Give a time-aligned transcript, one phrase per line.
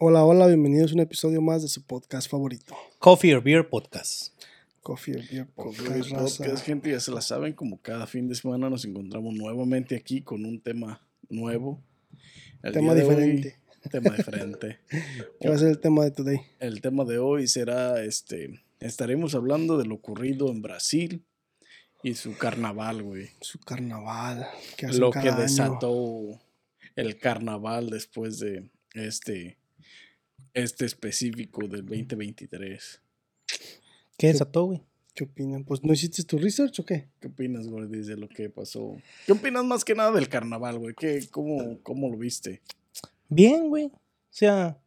[0.00, 2.76] Hola, hola, bienvenidos a un episodio más de su podcast favorito.
[3.00, 4.32] Coffee or Beer Podcast.
[4.80, 5.78] Coffee or Beer Podcast.
[5.78, 6.36] Coffee Beer raza.
[6.44, 10.22] Podcast, gente, ya se la saben, como cada fin de semana nos encontramos nuevamente aquí
[10.22, 11.82] con un tema nuevo.
[12.62, 13.58] El Tema hoy, diferente.
[13.90, 14.78] tema diferente.
[15.40, 16.40] ¿Qué va a ser el tema de today?
[16.60, 21.24] El tema de hoy será, este, estaremos hablando de lo ocurrido en Brasil
[22.04, 23.30] y su carnaval, güey.
[23.40, 24.46] Su carnaval.
[24.76, 25.40] Que Lo cada que año.
[25.40, 26.40] desató
[26.94, 29.57] el carnaval después de este,
[30.54, 33.00] este específico del 2023.
[34.16, 34.80] ¿Qué desató, güey?
[35.14, 35.64] ¿Qué opinan?
[35.64, 37.08] Pues, ¿no hiciste tu research o qué?
[37.20, 38.96] ¿Qué opinas, güey, de lo que pasó?
[39.26, 40.94] ¿Qué opinas más que nada del carnaval, güey?
[40.94, 42.60] ¿Qué, cómo, ¿Cómo lo viste?
[43.28, 43.86] Bien, güey.
[43.86, 44.78] O sea,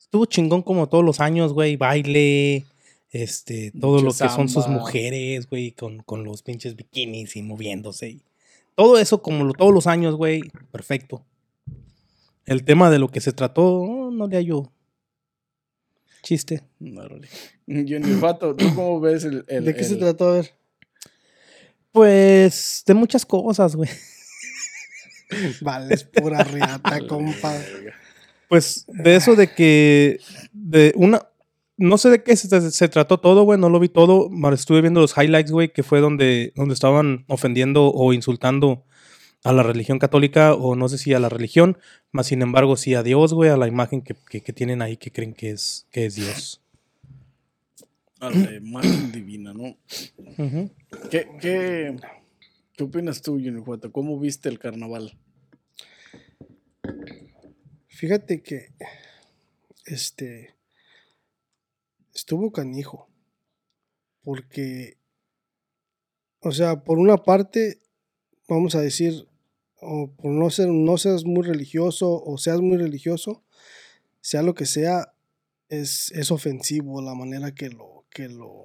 [0.00, 1.76] estuvo chingón como todos los años, güey.
[1.76, 2.64] Baile,
[3.10, 8.08] este, todo lo que son sus mujeres, güey, con, con los pinches bikinis y moviéndose.
[8.10, 8.20] y
[8.74, 11.24] todo eso, como lo- todos los años, güey, perfecto.
[12.46, 14.72] El tema de lo que se trató, oh, no le hallo
[16.26, 16.62] chiste.
[17.68, 19.44] Johnny Fato, ¿tú cómo ves el.
[19.46, 20.28] el- ¿De qué se trató?
[20.30, 20.50] A ver.
[21.92, 23.88] Pues, de muchas cosas, güey.
[25.60, 27.52] Vale, es pura riata, compa.
[27.52, 27.94] Verga.
[28.48, 30.20] Pues de eso de que
[30.52, 31.26] de una
[31.78, 34.80] no sé de qué se, se trató todo, güey, no lo vi todo, pero estuve
[34.80, 38.84] viendo los highlights, güey, que fue donde donde estaban ofendiendo o insultando
[39.48, 41.78] a la religión católica o no sé si a la religión,
[42.12, 44.96] más sin embargo sí a Dios, güey, a la imagen que, que- que tienen ahí
[44.96, 46.62] que creen que es que es Dios.
[48.20, 49.76] A la imagen divina, ¿no?
[51.10, 51.96] ¿Qué, qué,
[52.72, 53.92] qué opinas tú, Fato?
[53.92, 55.18] ¿Cómo viste el carnaval?
[57.88, 58.72] Fíjate que.
[59.84, 60.54] Este.
[62.14, 63.08] Estuvo canijo.
[64.22, 64.96] Porque.
[66.40, 67.80] O sea, por una parte,
[68.48, 69.28] vamos a decir,
[69.80, 73.42] o por no ser, no seas muy religioso, o seas muy religioso,
[74.20, 75.12] sea lo que sea,
[75.68, 78.64] es, es ofensivo la manera que lo, que lo,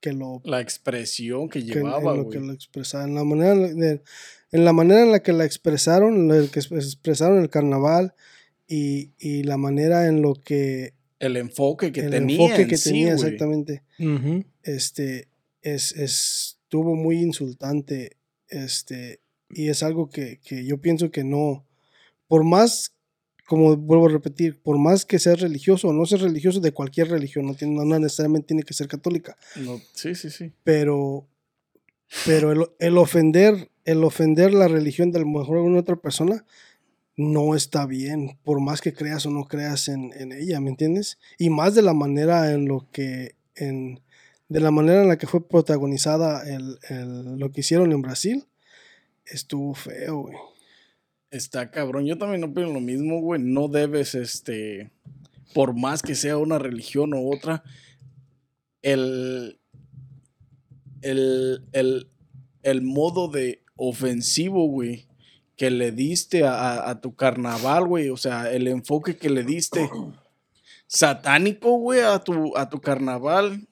[0.00, 3.24] que lo La expresión que que en- llevaba, en lo que lo expresaban, en la
[3.24, 4.02] manera de-
[4.52, 8.14] en la manera en la que la expresaron, en la que expresaron el carnaval
[8.68, 12.36] y, y la manera en lo que El enfoque que el tenía.
[12.44, 13.24] enfoque en que sí, tenía güey.
[13.26, 14.44] exactamente, Ujú.
[14.62, 15.28] este
[15.62, 18.16] es, es estuvo muy insultante,
[18.48, 19.20] este
[19.50, 21.64] y es algo que, que yo pienso que no,
[22.28, 22.92] por más
[23.46, 27.08] como vuelvo a repetir, por más que seas religioso o no seas religioso de cualquier
[27.10, 30.52] religión, no, tiene, no necesariamente tiene que ser católica, No, sí, sí, sí.
[30.64, 31.28] pero
[32.24, 36.44] pero el, el ofender el ofender la religión de a lo mejor alguna otra persona
[37.16, 41.18] no está bien por más que creas o no creas en, en ella ¿me entiendes?
[41.38, 44.00] y más de la manera en lo que en
[44.48, 48.44] de la manera en la que fue protagonizada el, el- lo que hicieron en Brasil
[49.26, 50.36] estuvo feo güey
[51.30, 52.06] Está cabrón.
[52.06, 53.42] Yo también opino lo mismo, güey.
[53.42, 54.92] No debes, este,
[55.54, 57.64] por más que sea una religión u otra,
[58.80, 59.58] el,
[61.02, 62.08] el, el,
[62.62, 65.08] el modo de ofensivo, güey,
[65.56, 68.08] que le diste a, a- a tu carnaval, güey.
[68.10, 69.90] O sea, el enfoque que le diste
[70.86, 73.66] satánico, güey, a tu, a tu carnaval.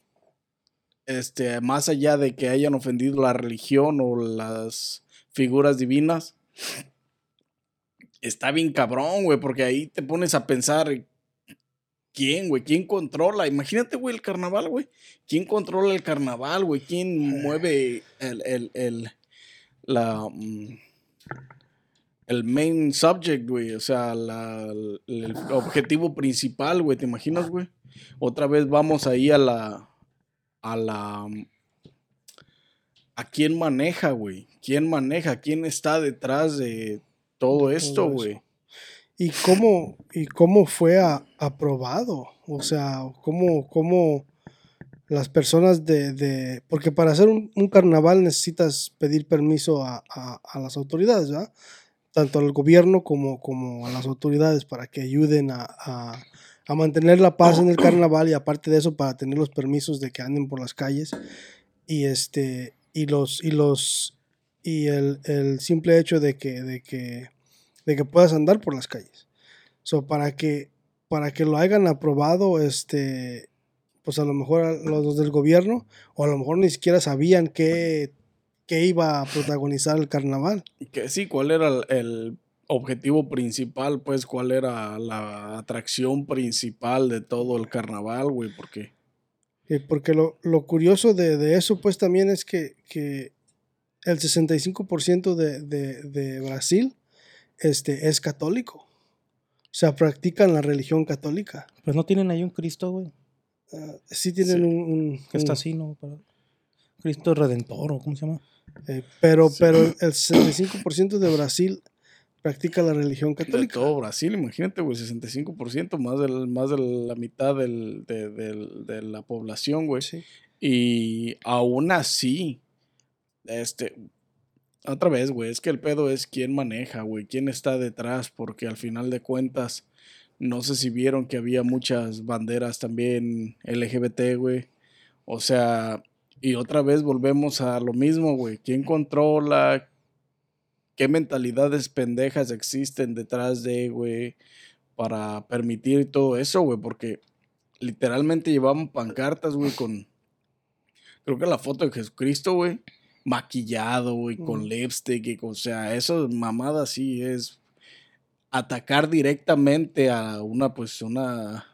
[1.07, 5.04] Este, más allá de que hayan ofendido la religión o las
[5.35, 6.35] figuras divinas
[8.25, 11.05] está bien cabrón, güey, porque ahí te pones a pensar,
[12.13, 12.63] ¿quién, güey?
[12.65, 13.47] ¿Quién controla?
[13.47, 14.89] Imagínate, güey, el carnaval, güey.
[15.29, 16.81] ¿Quién controla el carnaval, güey?
[16.81, 19.11] ¿Quién mueve el, el, el,
[19.83, 20.79] la, mm,
[22.29, 23.73] el main subject, güey?
[23.73, 24.73] O sea, la-
[25.07, 27.69] el, objetivo principal, güey, ¿te imaginas, güey?
[28.19, 29.91] Otra vez vamos ahí a la,
[30.63, 31.27] a la,
[33.17, 34.49] ¿a quién maneja, güey?
[34.63, 35.41] ¿Quién maneja?
[35.41, 37.01] ¿Quién está detrás de
[37.39, 38.41] todo esto, güey?
[39.17, 44.25] y cómo y cómo fue a- aprobado o sea cómo cómo
[45.07, 50.41] las personas de, de porque para hacer un, un carnaval necesitas pedir permiso a, a-
[50.43, 51.53] a las autoridades ¿verdad?
[52.13, 56.21] tanto al gobierno como como a las autoridades para que ayuden a, a-
[56.67, 60.01] a mantener la paz en el carnaval y aparte de eso para tener los permisos
[60.01, 61.13] de que anden por las calles
[61.87, 64.17] y este y los y los
[64.63, 67.29] y el, el simple hecho de que de que
[67.85, 69.29] de que puedas andar por las calles.
[69.83, 70.71] So, para que
[71.09, 73.51] para que lo hayan aprobado este
[74.03, 78.13] pues a lo mejor los del gobierno o a lo mejor ni siquiera sabían que
[78.67, 80.65] que iba a protagonizar el carnaval.
[80.91, 84.01] Que sí, ¿cuál era el, el objetivo principal?
[84.01, 88.51] Pues, ¿cuál era la atracción principal de todo el carnaval, güey?
[88.57, 88.95] Porque
[89.69, 93.33] Eh, porque lo, lo curioso de, de eso pues también es que, que
[94.05, 96.95] el 65% de, de, de Brasil
[97.59, 98.87] este, es católico.
[99.71, 101.67] sea, practican la religión católica.
[101.85, 103.13] Pues no tienen ahí un Cristo, güey.
[103.73, 104.63] Ah, sí tienen Sí.
[104.63, 104.77] un...
[104.93, 105.97] un- Que está así, ¿no?
[107.03, 108.41] Cristo Redentor, ¿o cómo se llama?
[108.89, 109.57] eh, pero, Sí.
[109.61, 111.83] pero el 65% de Brasil
[112.45, 113.73] practica la religión De católica.
[113.73, 119.23] todo Brasil, imagínate, güey, 65%, más, del, más de la mitad del- de, de la
[119.23, 120.03] población, güey.
[120.03, 120.23] Sí.
[120.61, 122.61] Y aún así,
[123.47, 123.95] este,
[124.87, 128.67] otra vez, güey, es que el pedo es quién maneja, güey, quién está detrás, porque
[128.67, 129.87] al final de cuentas,
[130.39, 134.67] no sé si vieron que había muchas banderas también LGBT, güey.
[135.25, 136.03] O sea,
[136.43, 139.89] y otra vez volvemos a lo mismo, güey, quién controla,
[140.97, 144.37] qué mentalidades pendejas existen detrás de, güey,
[144.97, 147.21] para permitir todo eso, güey, porque
[147.81, 150.07] literalmente llevamos pancartas, güey, con,
[151.25, 152.81] creo que la foto de Jesucristo, güey,
[153.25, 157.61] maquillado, güey, con lipstick, y, o sea, eso mamada sí es
[158.51, 161.67] atacar directamente a una, pues, una,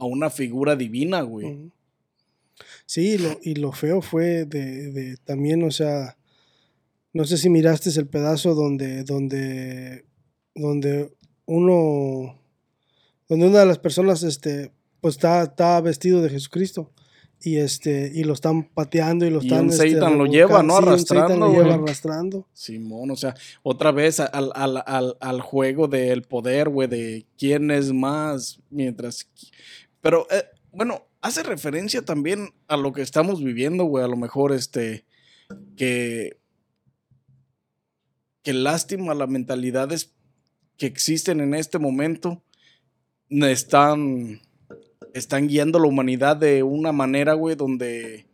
[0.00, 1.70] a una figura divina, güey.
[2.86, 6.17] Sí, y lo, y lo feo fue de, de también, o sea,
[7.12, 10.04] no sé si miraste el pedazo donde, donde,
[10.54, 11.12] donde
[11.46, 12.40] uno,
[13.28, 16.92] donde una de las personas, este, pues está, está vestido de Jesucristo
[17.40, 19.66] y este, y lo están pateando y lo Y están.
[19.66, 20.78] un este, lo lleva, ¿no?
[20.78, 22.48] Sí, Arrastrando, lo lleva arrastrando.
[22.52, 27.70] Simón, o sea, otra vez al, al, al, al juego del poder, güey, de quién
[27.70, 29.30] es más, mientras...
[30.00, 34.52] Pero, eh, bueno, hace referencia también a lo que estamos viviendo, güey, a lo mejor,
[34.52, 35.04] este,
[35.76, 36.37] que...
[38.48, 40.14] Que lástima las mentalidades
[40.78, 42.42] que existen en este momento
[43.28, 44.40] están,
[45.12, 48.24] están guiando la humanidad de una manera, güey, donde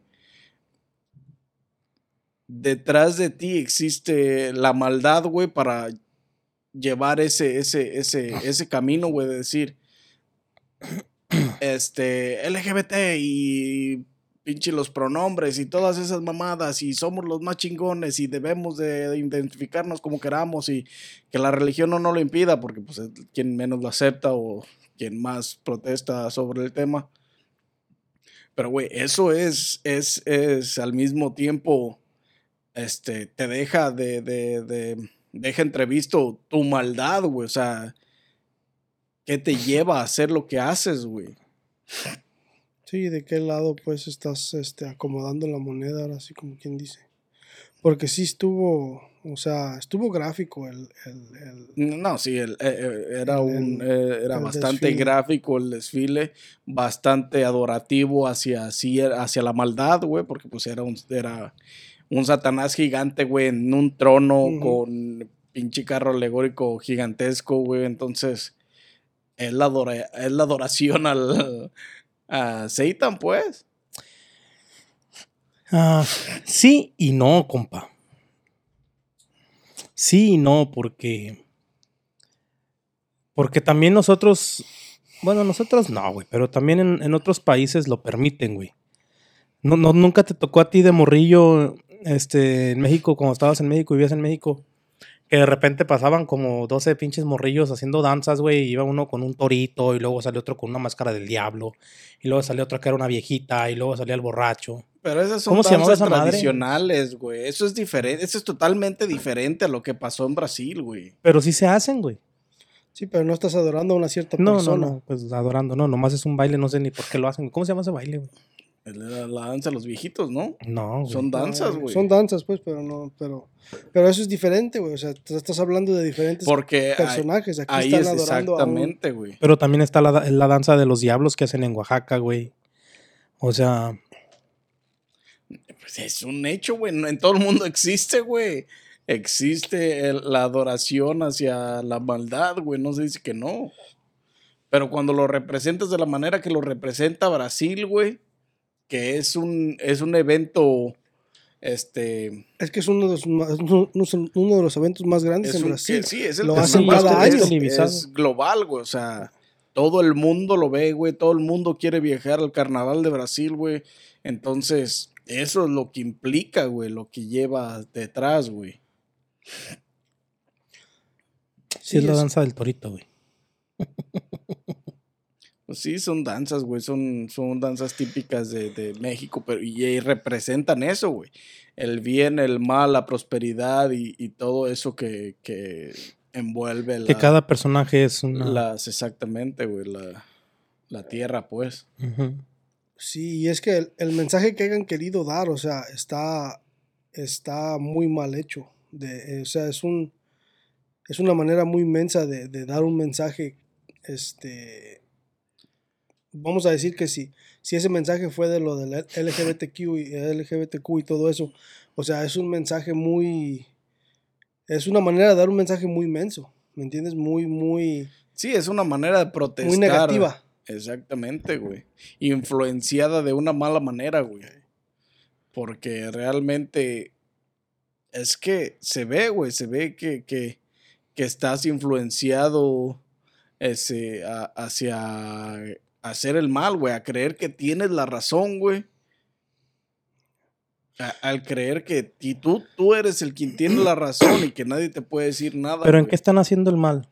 [2.47, 5.89] detrás de ti existe la maldad, güey, para
[6.73, 9.77] llevar ese, ese, ese, ese camino, güey, de decir,
[11.59, 14.07] este, LGBT y
[14.45, 19.17] pinche los pronombres y todas esas mamadas y somos los más chingones y debemos de
[19.17, 20.85] identificarnos como queramos y
[21.33, 24.65] que la religión no nos lo impida porque pues es quien menos lo acepta o
[24.99, 27.09] quien más protesta sobre el tema.
[28.55, 31.99] Pero, güey, eso es, es, es al mismo tiempo,
[32.75, 37.95] este, te deja de, de, de, deja entrevisto tu maldad, güey, o sea,
[39.25, 41.37] ¿qué te lleva a hacer lo que haces, güey?
[42.95, 47.01] Sí, ¿de qué lado pues estás este, acomodando la moneda ahora así como quien dice?
[47.83, 50.89] Porque sí estuvo, o sea, estuvo gráfico el...
[51.05, 54.93] el- el- No, sí, el- eh, eh, era, un, eh, era bastante desfile.
[55.05, 56.35] gráfico el desfile,
[56.67, 61.53] bastante adorativo hacia, sí, hacia la maldad, güey, porque pues era un, era
[62.11, 64.61] un satanás gigante, güey, en un trono Ujú.
[64.61, 68.55] con pinche carro alegórico gigantesco, güey, entonces
[69.37, 71.73] es la, adora- es la adoración al,
[72.29, 73.67] a Satan, pues.
[75.71, 76.05] Ah,
[76.45, 77.91] sí y no, compa.
[79.95, 81.45] Sí y no, porque.
[83.35, 84.65] Porque también nosotros.
[85.23, 88.73] Bueno, nosotros no, güey, pero también en, en otros países lo permiten, güey.
[89.63, 93.69] No, no, nunca te tocó a ti de morrillo, este, en México, cuando estabas en
[93.69, 94.63] México y vivías en México,
[95.29, 99.23] que de repente pasaban como 12 pinches morrillos haciendo danzas, güey, y iba uno con
[99.23, 101.73] un torito, y luego salió otro con una máscara del diablo,
[102.21, 104.85] y luego salió otro que era una viejita, y luego salía el borracho.
[105.03, 107.47] Pero esas son ¿Cómo se llamaba danzas tradicionales, güey.
[107.47, 111.13] Eso es diferente, eso es totalmente diferente a lo que pasó en Brasil, güey.
[111.23, 112.19] Pero sí se hacen, güey.
[112.93, 114.87] Sí, pero no estás adorando a una cierta No, no, persona.
[114.87, 117.51] no, pues adorando, no, nomás es un baile, no sé ni por qué lo hacen.
[117.51, 118.31] ¿Cómo se llama ese baile, güey?
[118.85, 120.57] La, la danza de los viejitos, ¿no?
[120.67, 121.13] No, güey.
[121.13, 121.95] Son danzas, güey.
[121.95, 123.49] Son danzas, pues, pero no, pero,
[123.93, 124.93] pero eso es diferente, güey.
[124.93, 127.59] O sea, te estás hablando de diferentes Porque personajes.
[127.61, 129.39] Aquí ahí están es adorando a un, exactamente, güey.
[129.41, 132.53] Pero también está la, la danza de los diablos que hacen en Oaxaca, güey.
[133.39, 133.99] O sea,
[135.81, 136.95] Pues es un hecho, güey.
[136.95, 138.67] En todo el mundo existe, güey.
[139.07, 142.79] Existe el- la adoración hacia la maldad, güey.
[142.81, 143.71] No se dice que no.
[144.69, 148.19] Pero cuando lo representas de la manera que lo representa Brasil, güey,
[148.95, 150.95] que es un, es un evento,
[151.61, 155.67] este, Es que es uno de los, uno de los eventos más grandes es en
[155.67, 155.97] Brasil.
[155.97, 157.43] que- sí, es el Lo hacen cada año.
[157.43, 158.83] Es, global, güey.
[158.83, 159.33] O sea,
[159.73, 161.13] todo el mundo lo ve, güey.
[161.13, 163.83] Todo el mundo quiere viajar al carnaval de Brasil, güey.
[164.23, 168.81] Entonces, eso es lo que implica, güey, lo que lleva detrás, güey.
[171.81, 173.09] sí, es la danza del torito, güey.
[175.67, 176.81] Pues sí, son danzas, güey.
[176.81, 181.31] Son, son danzas típicas de, de México, pero y, y representan eso, güey.
[181.77, 185.93] El bien, el mal, la prosperidad y, y todo eso que, que,
[186.33, 188.45] envuelve la, Que cada personaje es una.
[188.45, 190.25] las exactamente, güey, la,
[190.89, 191.87] la tierra, pues.
[192.97, 196.61] Sí, y es que el, el mensaje que hayan querido dar, o sea, está,
[197.13, 198.69] está muy mal hecho.
[198.93, 200.13] De, eh, o sea, es un
[201.09, 203.57] es una manera muy inmensa de, de dar un mensaje.
[204.05, 205.04] Este
[206.35, 207.31] vamos a decir que si,
[207.63, 211.51] si ese mensaje fue de lo del LGBTQ y LGBTQ y todo eso,
[211.95, 213.67] o sea, es un mensaje muy
[214.67, 217.15] es una manera de dar un mensaje muy inmenso, ¿me entiendes?
[217.15, 219.67] Muy, muy, Sí, es una manera de protestar.
[219.69, 220.43] muy negativa.
[220.67, 221.85] Exactamente, güey.
[222.19, 224.43] Influenciada de una mala manera, güey.
[225.53, 227.13] Porque realmente
[228.13, 230.59] es que se ve, güey, se ve que, que,
[231.15, 232.99] que estás influenciado
[233.59, 235.59] ese, a- hacia
[236.11, 238.85] hacer el mal, güey, a creer que tienes la razón, güey.
[240.99, 242.03] A- al creer que
[242.41, 245.83] tú, tú eres el quien tiene la razón y que nadie te puede decir nada.
[245.83, 246.11] Pero ¿en güey.
[246.11, 247.09] qué están haciendo el mal?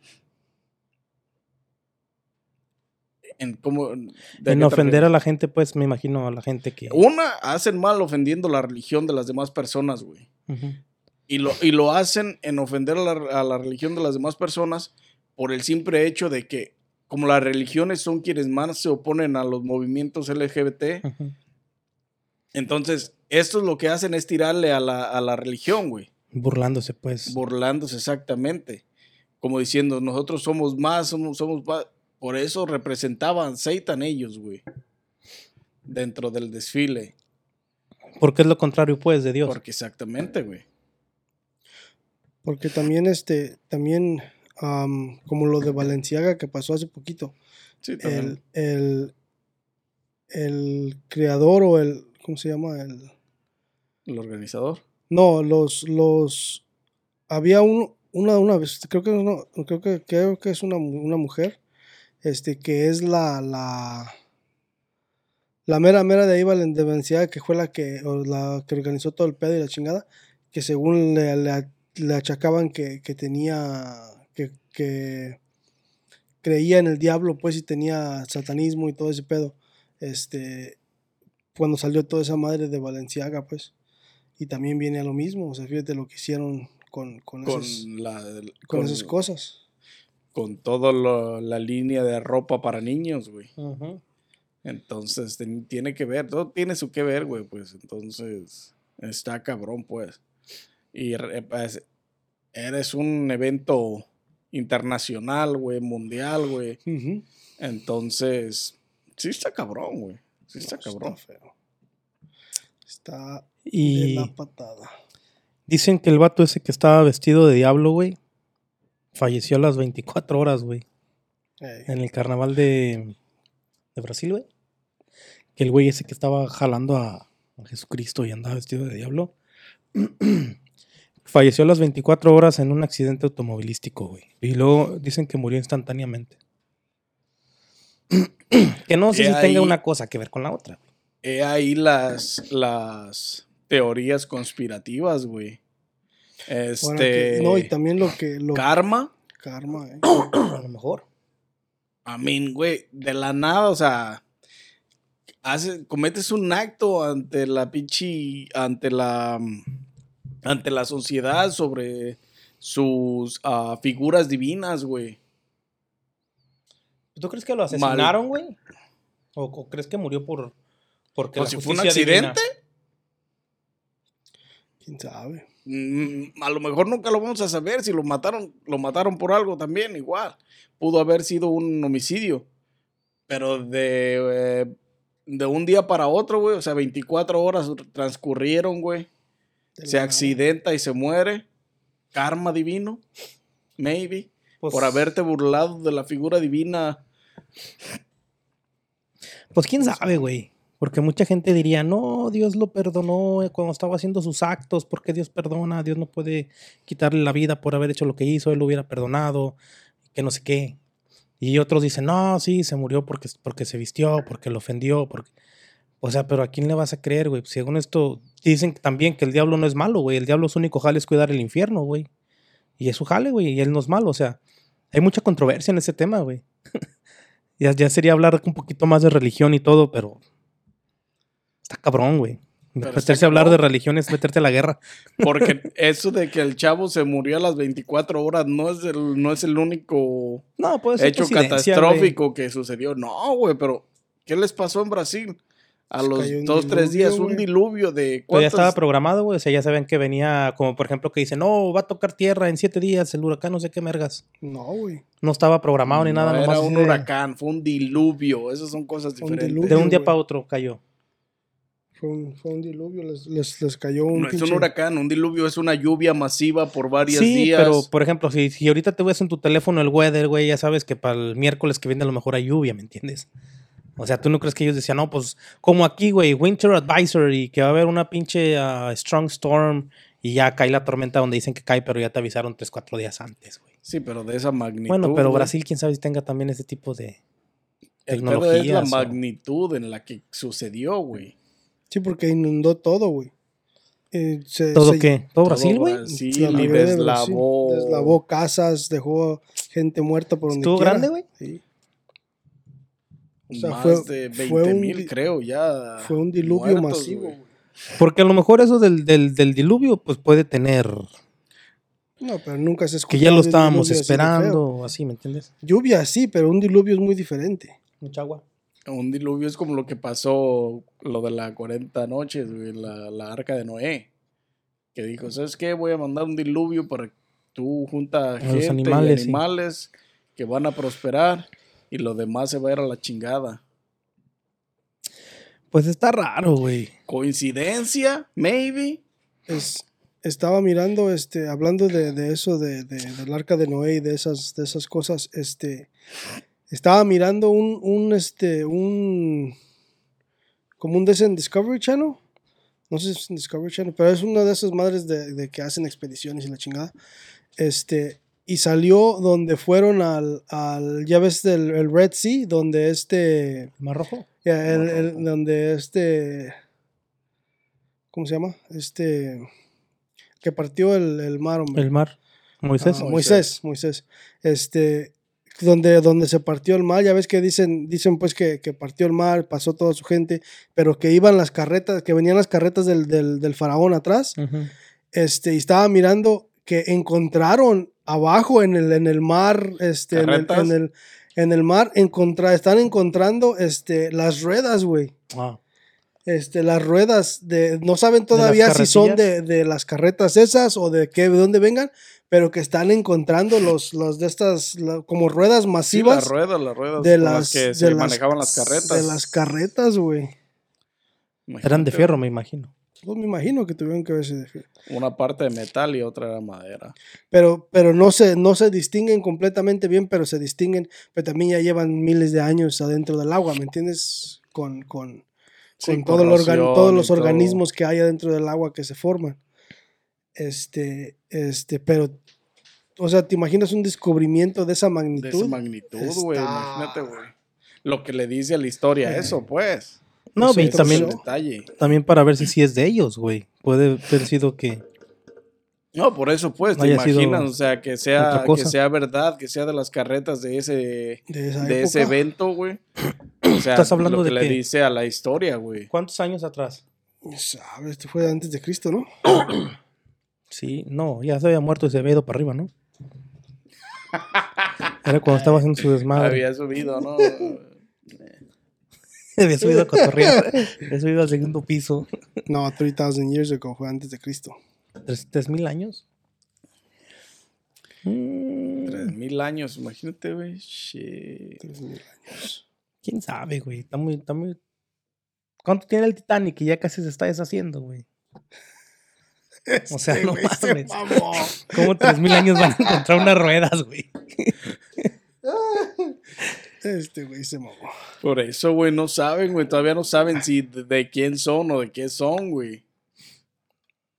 [3.38, 3.88] En, cómo-
[4.38, 6.90] ¿de En ofender a la gente, pues me imagino a la gente que.
[6.92, 10.28] Una, hacen mal ofendiendo la religión de las demás personas, güey.
[11.26, 14.36] Y lo, y lo hacen en ofender a la, a la religión de las demás
[14.36, 14.94] personas
[15.34, 16.76] por el simple hecho de que,
[17.12, 21.04] como las religiones son quienes más se oponen a los movimientos LGBT,
[22.54, 26.08] entonces, esto es lo que hacen es tirarle a la, a la religión, güey.
[26.30, 27.34] Burlándose, pues.
[27.34, 28.86] Burlándose exactamente.
[29.40, 31.86] Como diciendo, nosotros somos más, somos, somos más.
[32.18, 34.62] Por eso representaban Satan ellos, güey.
[35.82, 37.14] Dentro del desfile.
[38.20, 39.48] Porque es lo contrario, pues, de Dios.
[39.50, 40.62] Porque exactamente, güey.
[42.42, 44.22] Porque también, este, también,
[44.54, 47.34] como lo de Valenciaga que pasó hace poquito,
[47.80, 48.40] Sí, también.
[48.52, 49.14] el, el,
[50.28, 52.80] el creador o el, ¿cómo se llama?
[52.80, 53.10] El,
[54.06, 54.80] El organizador.
[55.10, 56.64] no, los, los,
[57.28, 61.60] había un, una, una vez, creo que, creo que, creo que es una, una mujer,
[62.22, 64.12] este, que es la, la,
[65.66, 69.12] la mera mera de ahí de Valenciaga, que fue la que, o la que organizó
[69.12, 70.06] todo el pedo y la chingada,
[70.50, 73.94] que según le, le, le achacaban que, que tenía,
[74.72, 75.40] que,
[76.40, 79.54] creía en el diablo, pues, y tenía satanismo y todo ese pedo,
[80.00, 80.78] este,
[81.56, 83.74] cuando salió toda esa madre de Valenciaga, pues,
[84.38, 87.62] y también viene a lo mismo, o sea, fíjate lo que hicieron con, con, Con,
[87.62, 88.20] esas, la,
[88.66, 89.60] con con, esas cosas.
[90.32, 90.92] con toda
[91.40, 93.50] la línea de ropa para niños, güey.
[94.64, 97.74] Entonces, ten- tiene que ver, todo tiene su que ver, güey, pues.
[97.74, 100.20] Entonces, está cabrón, pues.
[100.92, 101.82] Y re- pues,
[102.52, 104.04] eres un evento
[104.52, 106.78] internacional, güey, mundial, güey.
[107.58, 108.78] Entonces,
[109.16, 110.18] sí está cabrón, güey.
[110.46, 111.16] Sí está No, cabrón.
[111.16, 111.54] feo.
[112.86, 114.90] Está de Y la patada.
[115.66, 118.18] dicen que el vato ese que estaba vestido de diablo, güey,
[119.14, 120.86] falleció a las 24 horas, güey.
[121.60, 121.84] Ey.
[121.86, 123.16] En el carnaval de,
[123.94, 124.44] de Brasil, güey.
[125.54, 129.34] Que el güey ese que estaba jalando a, a Jesucristo y andaba vestido de diablo.
[131.32, 134.22] falleció a las 24 horas en un accidente automovilístico, güey.
[134.40, 136.36] Y luego dicen que murió instantáneamente.
[138.86, 140.78] que no sé si ahí- tenga una cosa que ver con la otra.
[141.22, 145.60] He ahí las, las teorías conspirativas, güey.
[146.48, 146.96] Este.
[146.96, 148.38] Que- no, y también lo que.
[148.40, 149.14] Lo, Karma.
[149.38, 149.98] karma, eh.
[150.32, 151.06] A lo mejor.
[152.04, 154.24] I mean, güey, de la nada, o sea,
[155.42, 159.38] haces, cometes un acto ante la pinche, ante la,
[160.42, 162.18] ante la sociedad sobre
[162.58, 165.18] sus ah, figuras divinas, güey.
[167.20, 168.56] ¿Tú crees que lo asesinaron, güey?
[169.34, 170.52] ¿O, o crees que murió por
[171.14, 171.90] porque Pues la si fue un divina-
[172.30, 172.40] accidente,
[174.84, 175.46] Quién sabe.
[175.64, 177.82] mm, a lo mejor nunca lo vamos a saber.
[177.82, 180.36] Si lo mataron, lo mataron por algo también, igual.
[180.78, 182.46] Pudo haber sido un homicidio.
[183.26, 184.18] Pero de,
[184.62, 184.76] eh,
[185.26, 189.08] de un día para otro, güey, o sea, 24 horas transcurrieron, güey.
[189.72, 191.46] Se accidenta y se muere.
[192.12, 193.00] Karma divino.
[193.76, 194.30] Maybe.
[194.60, 197.04] Pues- por haberte burlado de la figura divina.
[199.52, 200.52] Pues quién sabe, güey.
[200.78, 205.30] Porque mucha gente diría, no, Dios lo perdonó cuando estaba haciendo sus actos, porque Dios
[205.30, 206.48] perdona, Dios no puede
[206.84, 209.54] quitarle la vida por haber hecho lo que hizo, Él lo hubiera perdonado,
[210.12, 210.78] que no sé qué.
[211.38, 215.30] Y otros dicen, no, sí, se murió porque, porque se vistió, porque lo ofendió, porque...
[216.04, 217.42] O sea, pero ¿a quién le vas a creer, güey?
[217.44, 220.16] Según esto, dicen también que el diablo no es malo, güey.
[220.16, 222.08] El diablo su único jale es cuidar el infierno, güey.
[222.76, 224.10] Y es su jale, güey, y él no es malo.
[224.10, 224.40] O sea,
[224.90, 226.42] hay mucha controversia en ese tema, güey.
[227.60, 230.18] ya, ya sería hablar un poquito más de religión y todo, pero
[231.62, 232.40] está cabrón, güey.
[232.74, 234.80] Meterse a hablar de religión es meterte a la guerra.
[235.18, 239.22] Porque eso de que el chavo se murió a las 24 horas no es el,
[239.22, 242.96] no es el único No, puede ser hecho catastrófico que sucedió.
[242.96, 243.86] No, güey, pero
[244.24, 245.38] ¿qué les pasó en Brasil?
[245.90, 249.36] A Se los dos, tres días, un diluvio de Pero ya estaba programado, güey.
[249.36, 252.14] O sea, ya saben que venía, como por ejemplo, que dicen, no, va a tocar
[252.14, 254.26] tierra en siete días, el huracán, no sé qué mergas.
[254.40, 255.02] No, güey.
[255.20, 258.50] No estaba programado ni nada, No era un de- huracán, fue un diluvio.
[258.50, 259.48] Esas son cosas Un diferentes.
[259.48, 259.68] diluvio.
[259.68, 260.80] De un día para otro cayó.
[261.92, 265.06] Fue un, fue un diluvio, les, les, les cayó un No es un huracán, un
[265.08, 267.60] diluvio es una lluvia masiva por varios Sí, días.
[267.62, 270.56] pero por ejemplo, si, si ahorita te ves en tu teléfono el weather, güey, ya
[270.56, 273.28] sabes que para el miércoles que viene a lo mejor hay lluvia, ¿me entiendes?
[273.96, 277.48] O sea, tú no crees que ellos decían, no, pues como aquí, güey, Winter Advisory,
[277.50, 279.90] que va a haber una pinche ah, strong storm
[280.22, 282.96] y ya cae la tormenta donde dicen que cae, pero ya te avisaron tres, cuatro
[282.96, 283.72] días antes, güey.
[283.82, 284.88] Sí, pero de esa magnitud.
[284.88, 285.38] Bueno, pero güey.
[285.40, 287.20] Brasil, quién sabe si tenga también ese tipo de
[288.06, 291.36] El pedo es la o- magnitud en la que sucedió, güey.
[291.90, 293.30] Sí, porque inundó todo, güey.
[294.12, 295.26] Eh, se- ¿Todo se- qué?
[295.34, 295.94] ¿Todo Brasil, güey?
[295.94, 296.72] Y Brasil.
[296.72, 297.74] deslavó.
[297.74, 300.90] Deslavó casas, dejó gente muerta por donde ¿Estuvo quiera.
[300.92, 301.24] grande, güey?
[301.38, 301.60] Sí.
[303.52, 305.98] O sea, más fue- de fue 20 un mil, creo, ya.
[306.06, 307.34] Fue un diluvio muertos, masivo, güey.
[307.36, 307.46] güey.
[307.98, 310.86] Porque a lo mejor eso del, del, del diluvio, pues puede tener
[312.20, 315.52] No, pero nunca se que escuchó ya lo estábamos esperando, o así, ¿me entiendes?
[315.62, 317.78] Lluvia sí, pero un diluvio es muy diferente.
[318.00, 318.42] Mucha agua.
[318.86, 323.32] Un diluvio es como lo que pasó, lo de las 40 noches, güey, la, la
[323.32, 324.08] arca de Noé.
[324.94, 325.72] Que dijo, ¿sabes qué?
[325.72, 327.12] Voy a mandar un diluvio para que
[327.54, 329.28] tú junta los gente animales, y sí.
[329.30, 329.92] animales
[330.36, 331.46] que van a prosperar
[331.92, 333.62] y lo demás se va a ir a la chingada.
[335.70, 336.88] Pues está raro, güey.
[337.04, 338.30] ¿Coincidencia?
[338.34, 339.02] Maybe.
[339.44, 339.84] Es,
[340.22, 344.14] estaba mirando, este, hablando de, de eso, de, de- del arca de Noé y de
[344.14, 345.90] esas, de esas cosas, este,
[346.70, 349.54] estaba mirando un, un, este, un,
[350.78, 352.14] como un de ese en Discovery Channel,
[352.88, 355.48] no sé si es en Discovery Channel, pero es una de esas madres de, de
[355.50, 356.92] que hacen expediciones y la chingada,
[357.58, 358.20] este,
[358.52, 363.96] y salió donde fueron al, al ya ves del el Red Sea, donde este, ¿Mar
[363.96, 364.26] rojo?
[364.44, 366.52] el- el- donde este.
[368.10, 368.54] ¿Cómo se llama?
[368.70, 369.40] Este.
[370.40, 371.82] Que partió el, el mar, hombre.
[371.82, 372.18] El mar.
[372.60, 372.98] Moisés.
[373.00, 374.04] Ah, Moisés, Moisés.
[374.42, 375.12] Este.
[375.60, 379.06] Donde, donde se partió el mar, ya ves que dicen, dicen pues que, que partió
[379.06, 380.40] el mar, pasó toda su gente,
[380.74, 384.32] pero que iban las carretas, que venían las carretas del, del, del faraón atrás,
[385.12, 390.46] este, y estaba mirando que encontraron abajo en el, en el mar, este, en el,
[390.50, 390.92] en el,
[391.36, 395.12] en el mar, encontra, están encontrando este, las ruedas, güey.
[395.36, 395.58] Ah.
[396.24, 400.88] Este, las ruedas de, no saben todavía si son de, de las carretas esas o
[400.88, 401.90] de qué, de dónde vengan,
[402.28, 406.60] pero que están encontrando los, los de estas, la- como ruedas Sí, masivas las ruedas,
[406.60, 408.88] las ruedas de las, las que de se las- manejaban las carretas.
[408.88, 410.30] De las carretas, güey.
[411.62, 412.72] Eran de fierro, me imagino.
[413.04, 414.68] Pues me imagino que tuvieron que de fierro.
[414.90, 416.94] Una parte de metal y otra era madera.
[417.30, 421.58] Pero, pero no se, no se distinguen completamente bien, pero se distinguen, pero también ya
[421.60, 424.40] llevan miles de años adentro del agua, ¿me entiendes?
[424.52, 425.24] Con, con,
[425.78, 427.16] Sí, con todo el todos los todo.
[427.18, 429.36] organismos que hay adentro del agua que se forman.
[430.34, 432.08] Este, este, pero,
[432.98, 435.28] o sea, ¿te imaginas un descubrimiento de esa De magnitud?
[435.28, 436.38] esa magnitud, güey.
[436.38, 437.28] Está- Imagínate, güey.
[437.82, 439.18] Lo que le dice a la historia, Eh.
[439.18, 440.01] eso, pues.
[440.34, 441.64] No, Eso y también, detalle.
[441.78, 443.46] también para ver si sí es de ellos, güey.
[443.62, 444.82] Puede haber sido que.
[445.94, 449.36] No, por eso, pues, te Haya sido imaginas, o sea, que sea, que sea verdad,
[449.36, 452.78] que sea de las carretas de ese, de ese evento, güey.
[453.44, 454.48] O sea, Estás hablando lo que de le qué?
[454.54, 455.86] dice a la historia, güey.
[455.88, 456.86] ¿Cuántos años atrás?
[457.36, 459.04] Sabe, esto fue antes de Cristo, ¿no?
[460.48, 462.68] Sí, no, ya se había muerto y se había ido para arriba, ¿no?
[465.04, 466.26] Era cuando estaba haciendo su desmadre.
[466.28, 467.16] Había subido, ¿no?
[469.36, 470.52] Había subido a cotorrear.
[470.80, 472.06] Había subido al segundo piso.
[472.46, 474.56] No, 3000 years ago, fue antes de Cristo.
[475.06, 476.06] ¿Tres, tres mil años?
[478.04, 480.56] Mm, Tres mil años, imagínate, güey.
[480.58, 481.58] Shit.
[481.60, 482.68] 3000 años.
[483.02, 483.80] ¿Quién sabe, güey?
[483.80, 484.56] Está muy, está muy...
[485.64, 486.56] ¿Cuánto tiene el Titanic?
[486.56, 488.04] Que ya casi se está deshaciendo, güey.
[489.92, 490.88] O sea, Este no se mames.
[490.88, 491.32] mamó.
[491.74, 494.10] ¿Cómo tres mil años van a encontrar unas ruedas, güey?
[496.84, 497.72] Este güey se mamó.
[498.20, 499.68] Por eso, güey, no saben, güey.
[499.68, 502.82] Todavía no saben si de, de quién son o de qué son, güey.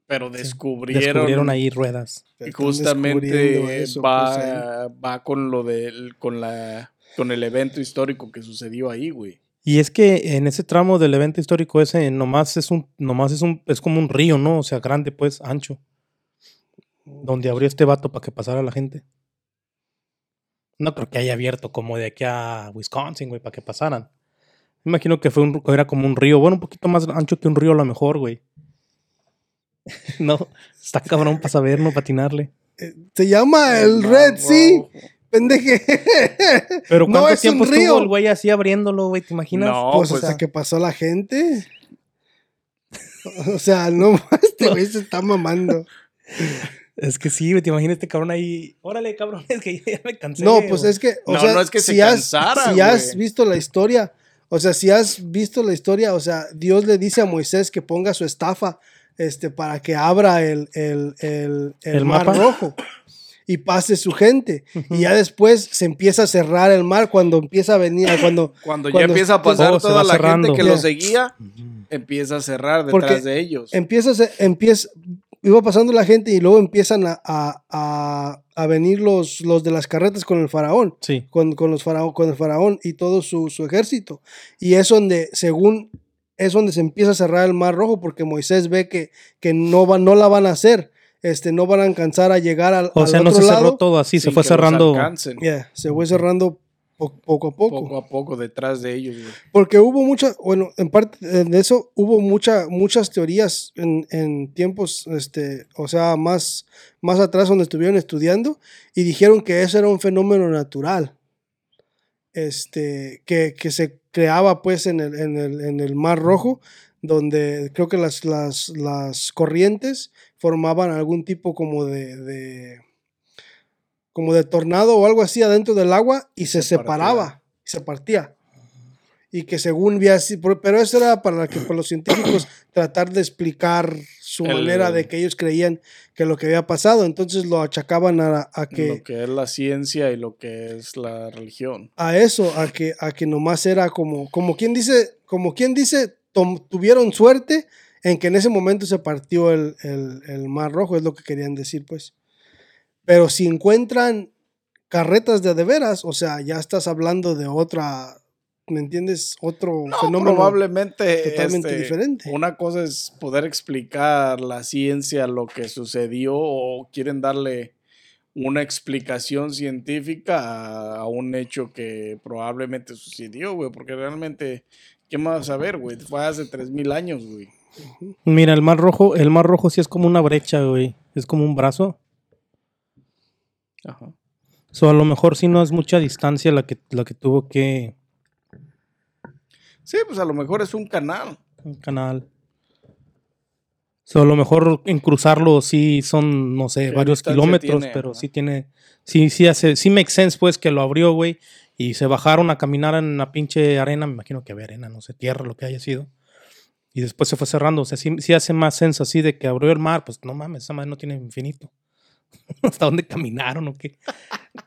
[0.07, 1.03] Pero descubrieron.
[1.03, 2.25] Descubrieron ahí ruedas.
[2.39, 8.43] Y justamente eso, pues, va con lo del, con la, con el evento histórico que
[8.43, 9.39] sucedió ahí, güey.
[9.63, 13.41] Y es que en ese tramo del evento histórico ese nomás es un, nomás es
[13.41, 14.59] un, es como un río, ¿no?
[14.59, 15.79] O sea, grande, pues, ancho.
[17.05, 19.03] Donde abrió este vato para que pasara la gente.
[20.79, 24.09] No creo que haya abierto como de aquí a Wisconsin, güey, para que pasaran.
[24.83, 26.39] Me imagino que fue un, era como un río.
[26.39, 28.41] Bueno, un poquito más ancho que un río a lo mejor, güey.
[30.19, 30.47] no,
[30.81, 32.51] está cabrón para saber, no patinarle.
[32.77, 34.89] Eh, Se llama el Red Sea, Rojo.
[35.29, 35.81] pendeje.
[36.89, 37.75] Pero No, ¿cuánto es un tiempo río.
[37.81, 39.21] estuvo el güey así abriéndolo, güey?
[39.21, 39.69] ¿Te imaginas?
[39.69, 41.65] No, pues, pues, hasta que pasó la gente.
[43.55, 45.85] O sea, no, este güey se está mamando.
[47.03, 48.75] Es que sí, te imaginas este cabrón ahí.
[48.81, 50.43] Órale, cabrón, es que ya me cansé.
[50.43, 52.73] No, pues o- es que, o No, sea, no es que se si, has, cansara,
[52.73, 54.11] si has visto la historia,
[54.49, 57.81] o sea, si has visto la historia, o sea, Dios le dice a Moisés que
[57.81, 58.79] ponga su estafa
[59.17, 62.37] este, para que abra el, el, el, el ¿El mar mapa?
[62.37, 62.75] rojo
[63.45, 64.63] y pase su gente.
[64.89, 68.53] Y ya después se empieza a cerrar el mar cuando empieza a venir, cuando...
[68.63, 70.47] Cuando, ya empieza a pasar se toda la cerrando.
[70.47, 71.35] gente que lo seguía,
[71.89, 73.73] empieza a cerrar detrás Porque de ellos.
[73.73, 74.87] empieza, a se- empieza,
[75.43, 79.71] iba pasando la gente y luego empiezan a, a, a- a venir los, los de
[79.71, 80.95] las carretas con el faraón.
[81.01, 81.25] Sí.
[81.29, 84.21] con, con los faraón, con el faraón y todo su, su ejército.
[84.59, 85.89] Y es donde, según,
[86.37, 89.85] es donde se empieza a cerrar el mar rojo porque Moisés ve que, que no,
[89.87, 90.91] va, no la van a hacer.
[91.23, 93.57] Este, no van a alcanzar a llegar al, O al sea, no se lado.
[93.59, 94.93] cerró todo así, se fue cerrando.
[95.41, 96.59] Yeah, se fue cerrando
[96.97, 97.81] po- poco a poco.
[97.81, 99.15] poco a poco detrás de ellos.
[99.17, 99.27] güey.
[99.51, 105.05] Porque hubo muchas, bueno, en parte de eso hubo mucha, muchas teorías en, en tiempos,
[105.07, 106.65] este, o sea, más,
[107.01, 108.59] más atrás donde estuvieron estudiando
[108.95, 111.15] y dijeron que eso era un fenómeno natural,
[112.33, 116.61] este, que, que se creaba pues en el, en el, en el Mar Rojo,
[117.01, 122.79] donde creo que las, las, las corrientes formaban algún tipo como de, de-
[124.13, 126.83] como de tornado o algo así adentro del agua y se, Se partía.
[126.83, 128.35] separaba, y se partía
[129.35, 133.19] y que según vi así, pero eso era para que para los científicos tratar de
[133.19, 135.81] explicar su El- manera de que ellos creían
[136.13, 139.47] que lo que había pasado, entonces lo achacaban a, a que Lo que es la
[139.47, 141.91] ciencia y lo que es la religión.
[141.95, 146.13] a eso, a que a que nomás era como como quien dice, como quien dice,
[146.31, 147.65] tom- tuvieron suerte
[148.03, 151.23] en que en ese momento se partió el, el- el mar rojo, es lo que
[151.23, 152.13] querían decir, pues.
[153.05, 154.29] Pero si encuentran
[154.87, 158.17] carretas de de veras, o sea, ya estás hablando de otra,
[158.67, 159.35] ¿me entiendes?
[159.41, 160.35] Otro No, fenómeno.
[160.35, 162.31] probablemente totalmente este, diferente.
[162.31, 167.73] Una cosa es poder explicar la ciencia, lo que sucedió, o quieren darle
[168.35, 174.63] una explicación científica a, a un hecho que probablemente sucedió, güey, porque realmente,
[175.09, 175.97] ¿qué más vas a ver, güey?
[175.97, 177.49] Fue hace 3000 años, güey.
[178.25, 180.95] Mira, el mar rojo, el mar rojo sí es como una brecha, güey.
[181.15, 181.97] Es como un brazo.
[183.85, 184.13] Ajá.
[184.71, 187.95] So, a lo mejor sí no es mucha distancia la que, la que tuvo que.
[189.83, 191.37] Sí, pues a lo mejor es un canal.
[191.63, 192.27] Un canal.
[194.03, 198.09] So, a lo mejor en cruzarlo sí son, no sé, ¿Qué varios kilómetros, tiene, pero
[198.09, 198.13] no?
[198.15, 198.67] sí tiene.
[199.03, 199.75] Sí, sí hace.
[199.75, 201.39] Sí makes sense, pues, que lo abrió, güey.
[201.77, 204.07] Y se bajaron a caminar en la pinche arena.
[204.07, 206.07] Me imagino que había arena, no sé, tierra, lo que haya sido.
[206.93, 207.83] Y después se fue cerrando.
[207.83, 210.03] O sea, sí, sí hace más sense así de que abrió el mar.
[210.03, 211.71] Pues no mames, esa madre no tiene infinito.
[212.61, 213.97] ¿Hasta dónde caminaron o qué?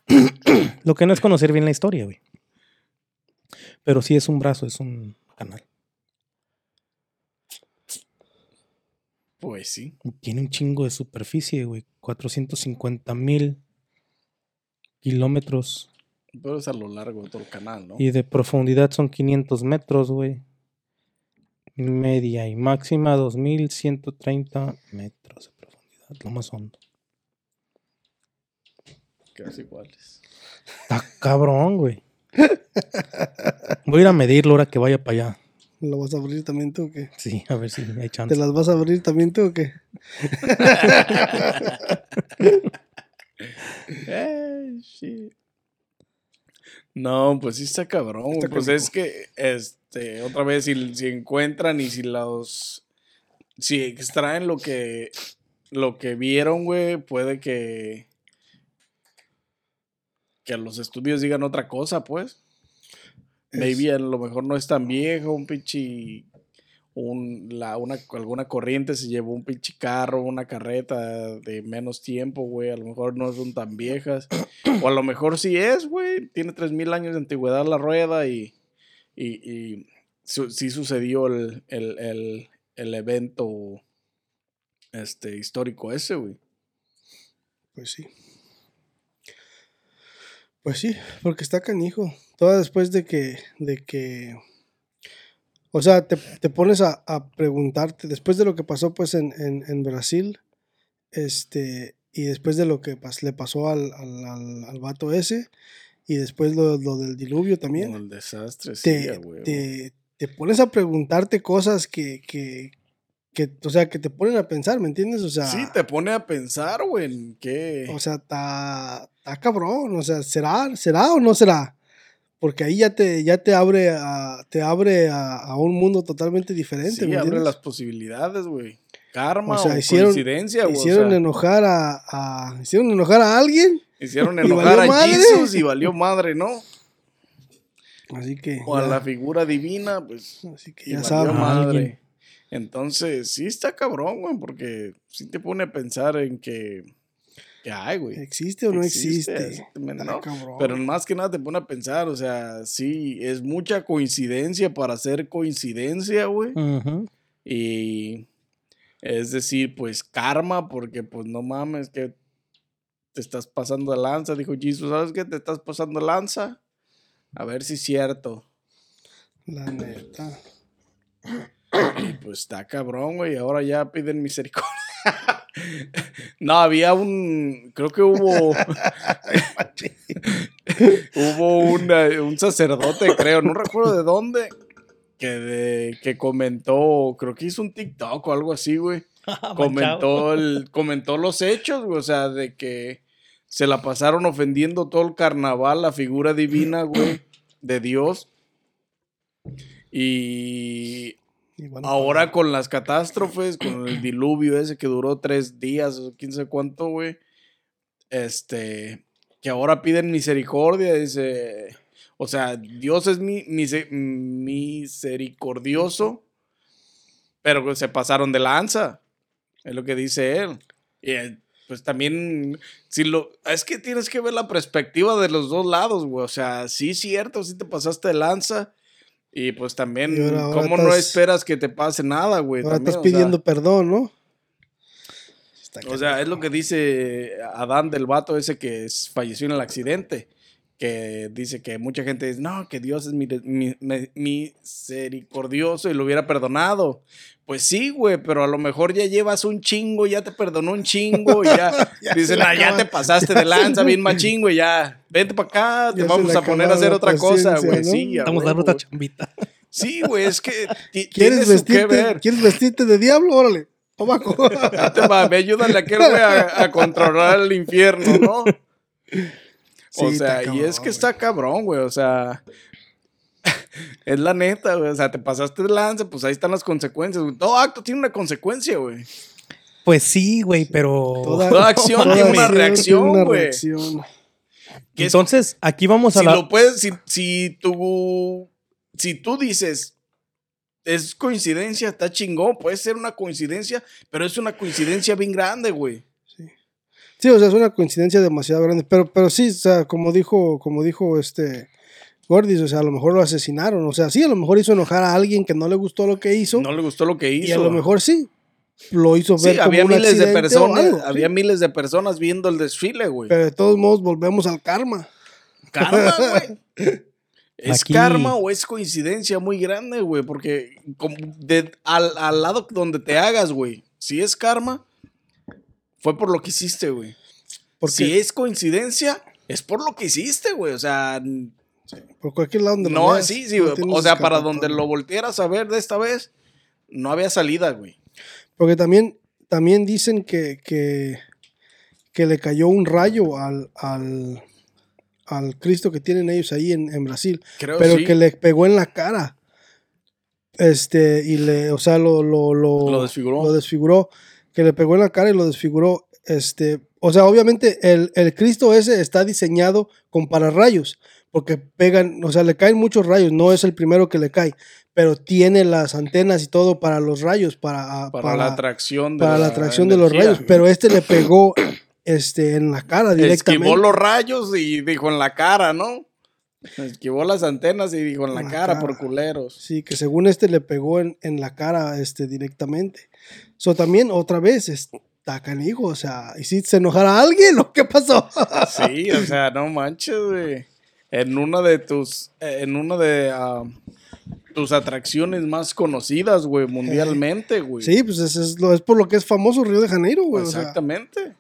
[0.85, 2.21] lo que no es conocer bien la historia, güey.
[3.85, 5.65] Pero sí es un brazo, es un canal.
[9.39, 9.95] Pues sí.
[10.21, 11.85] Tiene un chingo de superficie, güey.
[12.01, 13.59] 450 mil
[15.01, 15.89] kilómetros.
[16.43, 17.97] Pero es a lo largo de todo el canal, ¿no?
[17.99, 20.43] Y de profundidad son 500 metros, güey.
[21.77, 26.79] Media y máxima 2130 metros de profundidad, lo más hondo.
[29.37, 30.21] Casi iguales.
[30.83, 32.03] Está cabrón, güey.
[33.87, 35.39] Voy a ir a medirlo ahora que vaya para allá.
[35.81, 37.11] ¿Lo vas a abrir también tú o qué?
[37.19, 38.35] Sí, a ver si hay chance.
[38.35, 39.73] ¿Te las vas a abrir también tú o qué?
[44.09, 45.31] Eh, sí.
[46.95, 48.25] No, pues sí está cabrón.
[48.25, 48.39] güey.
[48.39, 52.85] Está pues es que, este, otra vez, si, si encuentran y si los.
[53.59, 55.11] Si extraen lo que.
[55.71, 58.06] Lo que vieron, güey, puede que.
[60.47, 62.43] Que los estudios digan otra cosa, pues.
[63.53, 66.25] Maybe a lo mejor no es tan viejo, un pinche.
[66.95, 72.43] Un, la, una, alguna corriente se llevó un pinche carro, una carreta de menos tiempo,
[72.45, 72.71] güey.
[72.71, 74.29] A lo mejor no son tan viejas.
[74.83, 76.29] O a lo mejor sí es, güey.
[76.29, 78.55] Tiene 3000 años de antigüedad la rueda y.
[79.15, 79.87] Y, y
[80.25, 83.83] su- sí sucedió el, el, el, el evento
[84.93, 86.37] este, histórico ese, güey.
[87.75, 88.07] Pues sí.
[90.67, 92.13] Pues sí, porque está canijo.
[92.37, 94.35] Todo después de que, de que,
[95.71, 99.33] o sea, te, te pones a, a preguntarte, después de lo que pasó pues en,
[99.39, 100.41] en, en Brasil,
[101.13, 105.51] este, y después de lo que pas- le pasó al, al, al, al vato ese,
[106.05, 109.45] y después lo, lo del diluvio también, Como el desastre, sí, te, huevo.
[109.45, 112.73] te, te pones a preguntarte cosas que, que,
[113.37, 115.21] que, o sea, que te ponen a pensar, ¿me entiendes?
[115.21, 117.87] O sea, Sí, te pone a pensar, güey, qué.
[117.95, 121.77] o sea, está está cabrón, o sea, ¿será, será o no será?
[122.39, 126.55] Porque ahí ya te, ya te abre a, te abre a, a un mundo totalmente
[126.55, 128.79] diferente, sí, ¿me abre las posibilidades, güey.
[129.13, 130.77] Karma O o, sea, hicieron- coincidencia, güey.
[130.77, 135.13] o Hicieron sea, enojar a, a- hicieron enojar a alguien, hicieron enojar a madre.
[135.13, 136.49] Jesús y valió madre, ¿no?
[138.17, 140.41] así que O a la figura divina, pues.
[140.55, 141.35] así que ya saben.
[141.37, 141.99] madre.
[142.51, 146.85] Entonces, sí está cabrón, güey, porque sí te pone a pensar en que.
[147.65, 148.19] que hay, güey.
[148.21, 149.65] ¿Existe o no existe?
[149.75, 150.21] ¿no?
[150.21, 150.57] cabrón.
[150.59, 154.97] Pero más que nada te pone a pensar, o sea, sí, es mucha coincidencia para
[154.97, 156.53] ser coincidencia, güey.
[157.45, 158.27] Y
[159.01, 162.15] es decir, pues karma, porque pues no mames que
[163.13, 165.25] te estás pasando de lanza, dijo Jesús, ¿sabes qué?
[165.25, 166.61] Te estás pasando de lanza.
[167.35, 168.45] A ver si es cierto.
[169.47, 170.39] La neta.
[171.99, 173.37] Y pues está cabrón, güey.
[173.37, 174.71] Ahora ya piden misericordia.
[176.41, 177.73] no, había un.
[177.75, 178.51] Creo que hubo.
[181.15, 184.49] hubo una- un sacerdote, creo, no recuerdo de dónde.
[185.19, 189.03] Que, de- que comentó, creo que hizo un TikTok o algo así, güey.
[189.57, 191.99] comentó, el, comentó los hechos, güey.
[191.99, 193.03] O sea, de que
[193.47, 197.23] se la pasaron ofendiendo todo el carnaval, la figura divina, güey,
[197.63, 198.29] de Dios.
[199.91, 201.17] Y
[201.59, 206.15] Van a ahora con las catástrofes, con el diluvio ese que duró tres días o
[206.17, 207.19] quién sabe cuánto, güey.
[208.11, 209.07] Este,
[209.41, 211.77] que ahora piden misericordia, dice.
[212.19, 213.89] O sea, Dios es mi, mise-
[214.97, 216.25] misericordioso,
[217.43, 219.01] pero que se pasaron de lanza.
[219.65, 220.59] Es lo que dice él.
[221.03, 221.39] Y eh,
[221.69, 226.07] pues también, si lo, es que tienes que ver la perspectiva de los dos lados,
[226.07, 226.25] güey.
[226.25, 228.75] O sea, sí cierto, sí te pasaste de lanza.
[229.39, 232.63] Y pues también, Y ahora- ahora ¿cómo no esperas que te pase nada, güey?
[232.63, 234.11] Ahora También, estás o sea, pidiendo perdón, ¿no?
[235.89, 240.29] O sea, es lo que dice Adán del vato ese que falleció en el accidente.
[240.79, 245.95] Que dice que mucha gente dice, no, que Dios es mi- mi- mi- misericordioso y
[245.95, 247.03] lo hubiera perdonado.
[247.47, 250.83] Pues sí, güey, pero a lo mejor ya llevas un chingo, ya te perdonó un
[250.83, 254.57] chingo y ya, Ya dicen, ah, ya te pasaste ya de lanza bien machín, güey,
[254.57, 257.91] ya, vente para acá, te Ya vamos a poner a hacer otra cosa, güey, ¿no?
[257.91, 258.19] sí.
[258.19, 259.33] a Estamos dando otra chambita.
[259.71, 260.53] Sí, güey, es que
[261.13, 262.21] ¿Quieres su que vestirte, ver.
[262.21, 263.35] ¿Quieres vestirte de diablo?
[263.35, 263.69] Órale.
[263.97, 268.45] Te va, ve, ayúdale a aquel güey a, a controlar el infierno, ¿no?
[269.99, 272.43] O sea, y es que está cabrón, güey, o sea,
[274.05, 277.23] es la neta, güey, o sea, te pasaste de lanza, pues ahí están las consecuencias,
[277.23, 277.37] güey.
[277.37, 279.05] Todo acto tiene una consecuencia, güey.
[279.85, 281.15] Pues sí, güey, pero.
[281.25, 283.41] Toda acción toda tiene una acción reacción, tiene una güey.
[283.43, 284.03] reacción.
[284.95, 286.35] que es- Entonces, aquí vamos a Si la.
[286.35, 288.51] lo puedes, si, si tú,
[288.99, 289.95] si tú dices,
[290.85, 296.03] es coincidencia, está chingón, puede ser una coincidencia, pero es una coincidencia bien grande, güey.
[297.27, 298.85] Sí, o sea, es una coincidencia demasiado grande.
[298.89, 301.69] Pero, pero sí, o sea, como dijo, como dijo este
[302.29, 303.85] Gordis, o sea, a lo mejor lo asesinaron.
[303.85, 306.21] O sea, sí, a lo mejor hizo enojar a alguien que no le gustó lo
[306.21, 306.61] que hizo.
[306.61, 307.49] No le gustó lo que hizo.
[307.49, 308.29] y a lo mejor sí.
[308.93, 311.03] Lo hizo ver Sí, como había un miles de personas, algo, sí.
[311.07, 313.29] había miles de personas viendo el desfile, güey.
[313.29, 315.09] Pero de todos modos volvemos al karma.
[315.73, 316.15] Karma,
[316.77, 317.03] güey.
[317.57, 320.23] ¿Es Aquí- karma o es coincidencia muy grande, güey?
[320.23, 324.85] Porque como de- al, al lado donde te hagas, güey, si es karma,
[326.07, 327.17] fue por lo que hiciste, güey.
[327.89, 330.73] Si es coincidencia, es por lo que hiciste, güey.
[330.73, 331.21] O sea,
[332.21, 333.59] por cualquier lado donde lo no, veas, sí, sí.
[333.59, 336.31] no o sea, para donde lo voltearas a ver de esta vez,
[336.89, 337.99] no había salida, güey.
[338.57, 341.19] Porque también, también dicen que, que,
[342.13, 344.45] que le cayó un rayo al, al,
[345.27, 347.43] al Cristo que tienen ellos ahí en, en Brasil.
[347.59, 348.05] Creo pero sí.
[348.05, 349.39] que le pegó en la cara.
[350.53, 353.43] Este, y le, o sea, lo, lo, lo, Lo desfiguró.
[353.43, 354.09] lo desfiguró,
[354.57, 356.09] que le pegó en la cara y lo desfiguró.
[356.25, 360.99] Este, o sea, obviamente el, el Cristo ese está diseñado con pararrayos,
[361.31, 364.55] porque pegan, o sea, le caen muchos rayos, no es el primero que le cae,
[364.95, 369.25] pero tiene las antenas y todo para los rayos, para, para, para, la atracción de
[369.27, 371.53] para la atracción de los rayos, pero este le pegó
[372.07, 373.67] este, en la cara directamente.
[373.67, 376.07] Esquivó los rayos y dijo en la cara, ¿no?
[376.79, 378.81] Esquivó las antenas y dijo en la, En la cara, cara.
[378.81, 379.55] por culeros.
[379.61, 383.11] Sí, que según este le pegó en, en la cara este, directamente.
[383.57, 388.29] So, también, otra vez, está canijo, o sea, ¿hiciste enojar a alguien o qué pasó?
[388.71, 390.67] Sí, o sea, no manches, güey.
[391.11, 393.33] En una de tus, eh, en una de
[394.55, 397.85] tus atracciones más conocidas, güey, mundialmente, güey.
[397.85, 400.45] Sí, pues es, es lo, es por lo que es famoso Río de Janeiro, güey.
[400.45, 401.35] o sea, Exactamente.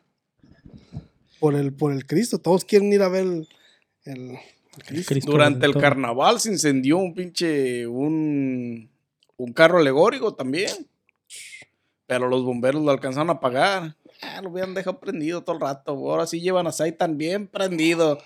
[1.41, 2.39] por el, por el Cristo.
[2.39, 3.49] Todos quieren ir a ver el,
[4.05, 4.39] el-
[5.07, 7.87] Cristo Durante el carnaval se incendió un pinche.
[7.87, 8.91] Un,
[9.39, 10.71] un carro alegórico también.
[12.07, 13.97] Pero los bomberos lo alcanzaron a apagar.
[14.23, 15.91] Ah, lo hubieran dejado prendido todo el rato.
[15.93, 18.19] Ahora sí llevan a Saitan bien prendido.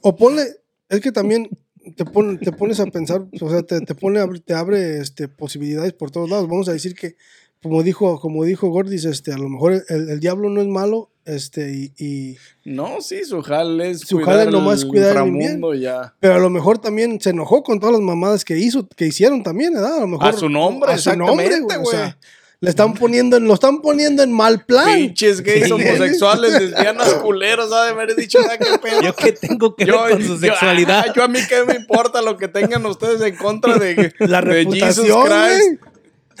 [0.00, 0.42] O ponle,
[0.88, 1.48] es que también
[1.96, 5.92] te, pon- te pones a pensar, o sea, te, te pone, te abre este, posibilidades
[5.92, 6.48] por todos lados.
[6.48, 7.16] Vamos a decir que,
[7.62, 11.72] como dijo, como dijo Gordis, este, a lo mejor el diablo no es malo, este,
[11.72, 15.74] y, y- No, sí, su jale es Su cuidar jale nomás el cuidar el inframundo
[15.74, 16.14] ya.
[16.20, 19.42] pero a lo mejor también se enojó con todas las mamadas que hizo, que hicieron
[19.42, 19.96] también, ¿verdad?
[19.98, 21.78] A lo mejor A su nombre, a su nombre, exactamente, güey.
[21.78, 21.96] O güey.
[21.96, 22.18] sea,
[22.58, 24.86] le están poniendo, en- lo están poniendo en mal plan.
[24.96, 29.02] Pinches gays homosexuales, lesbianas, culeros, ha de haber dicho, "Ah, qué pedo".
[29.02, 31.04] ¿Yo qué tengo que Yo, ver con su yo- sexualidad?
[31.08, 34.40] ah, yo a mí qué me importa lo que tengan ustedes en contra de, La
[34.40, 35.28] de reputación, Jesus güey.
[35.28, 35.82] Christ.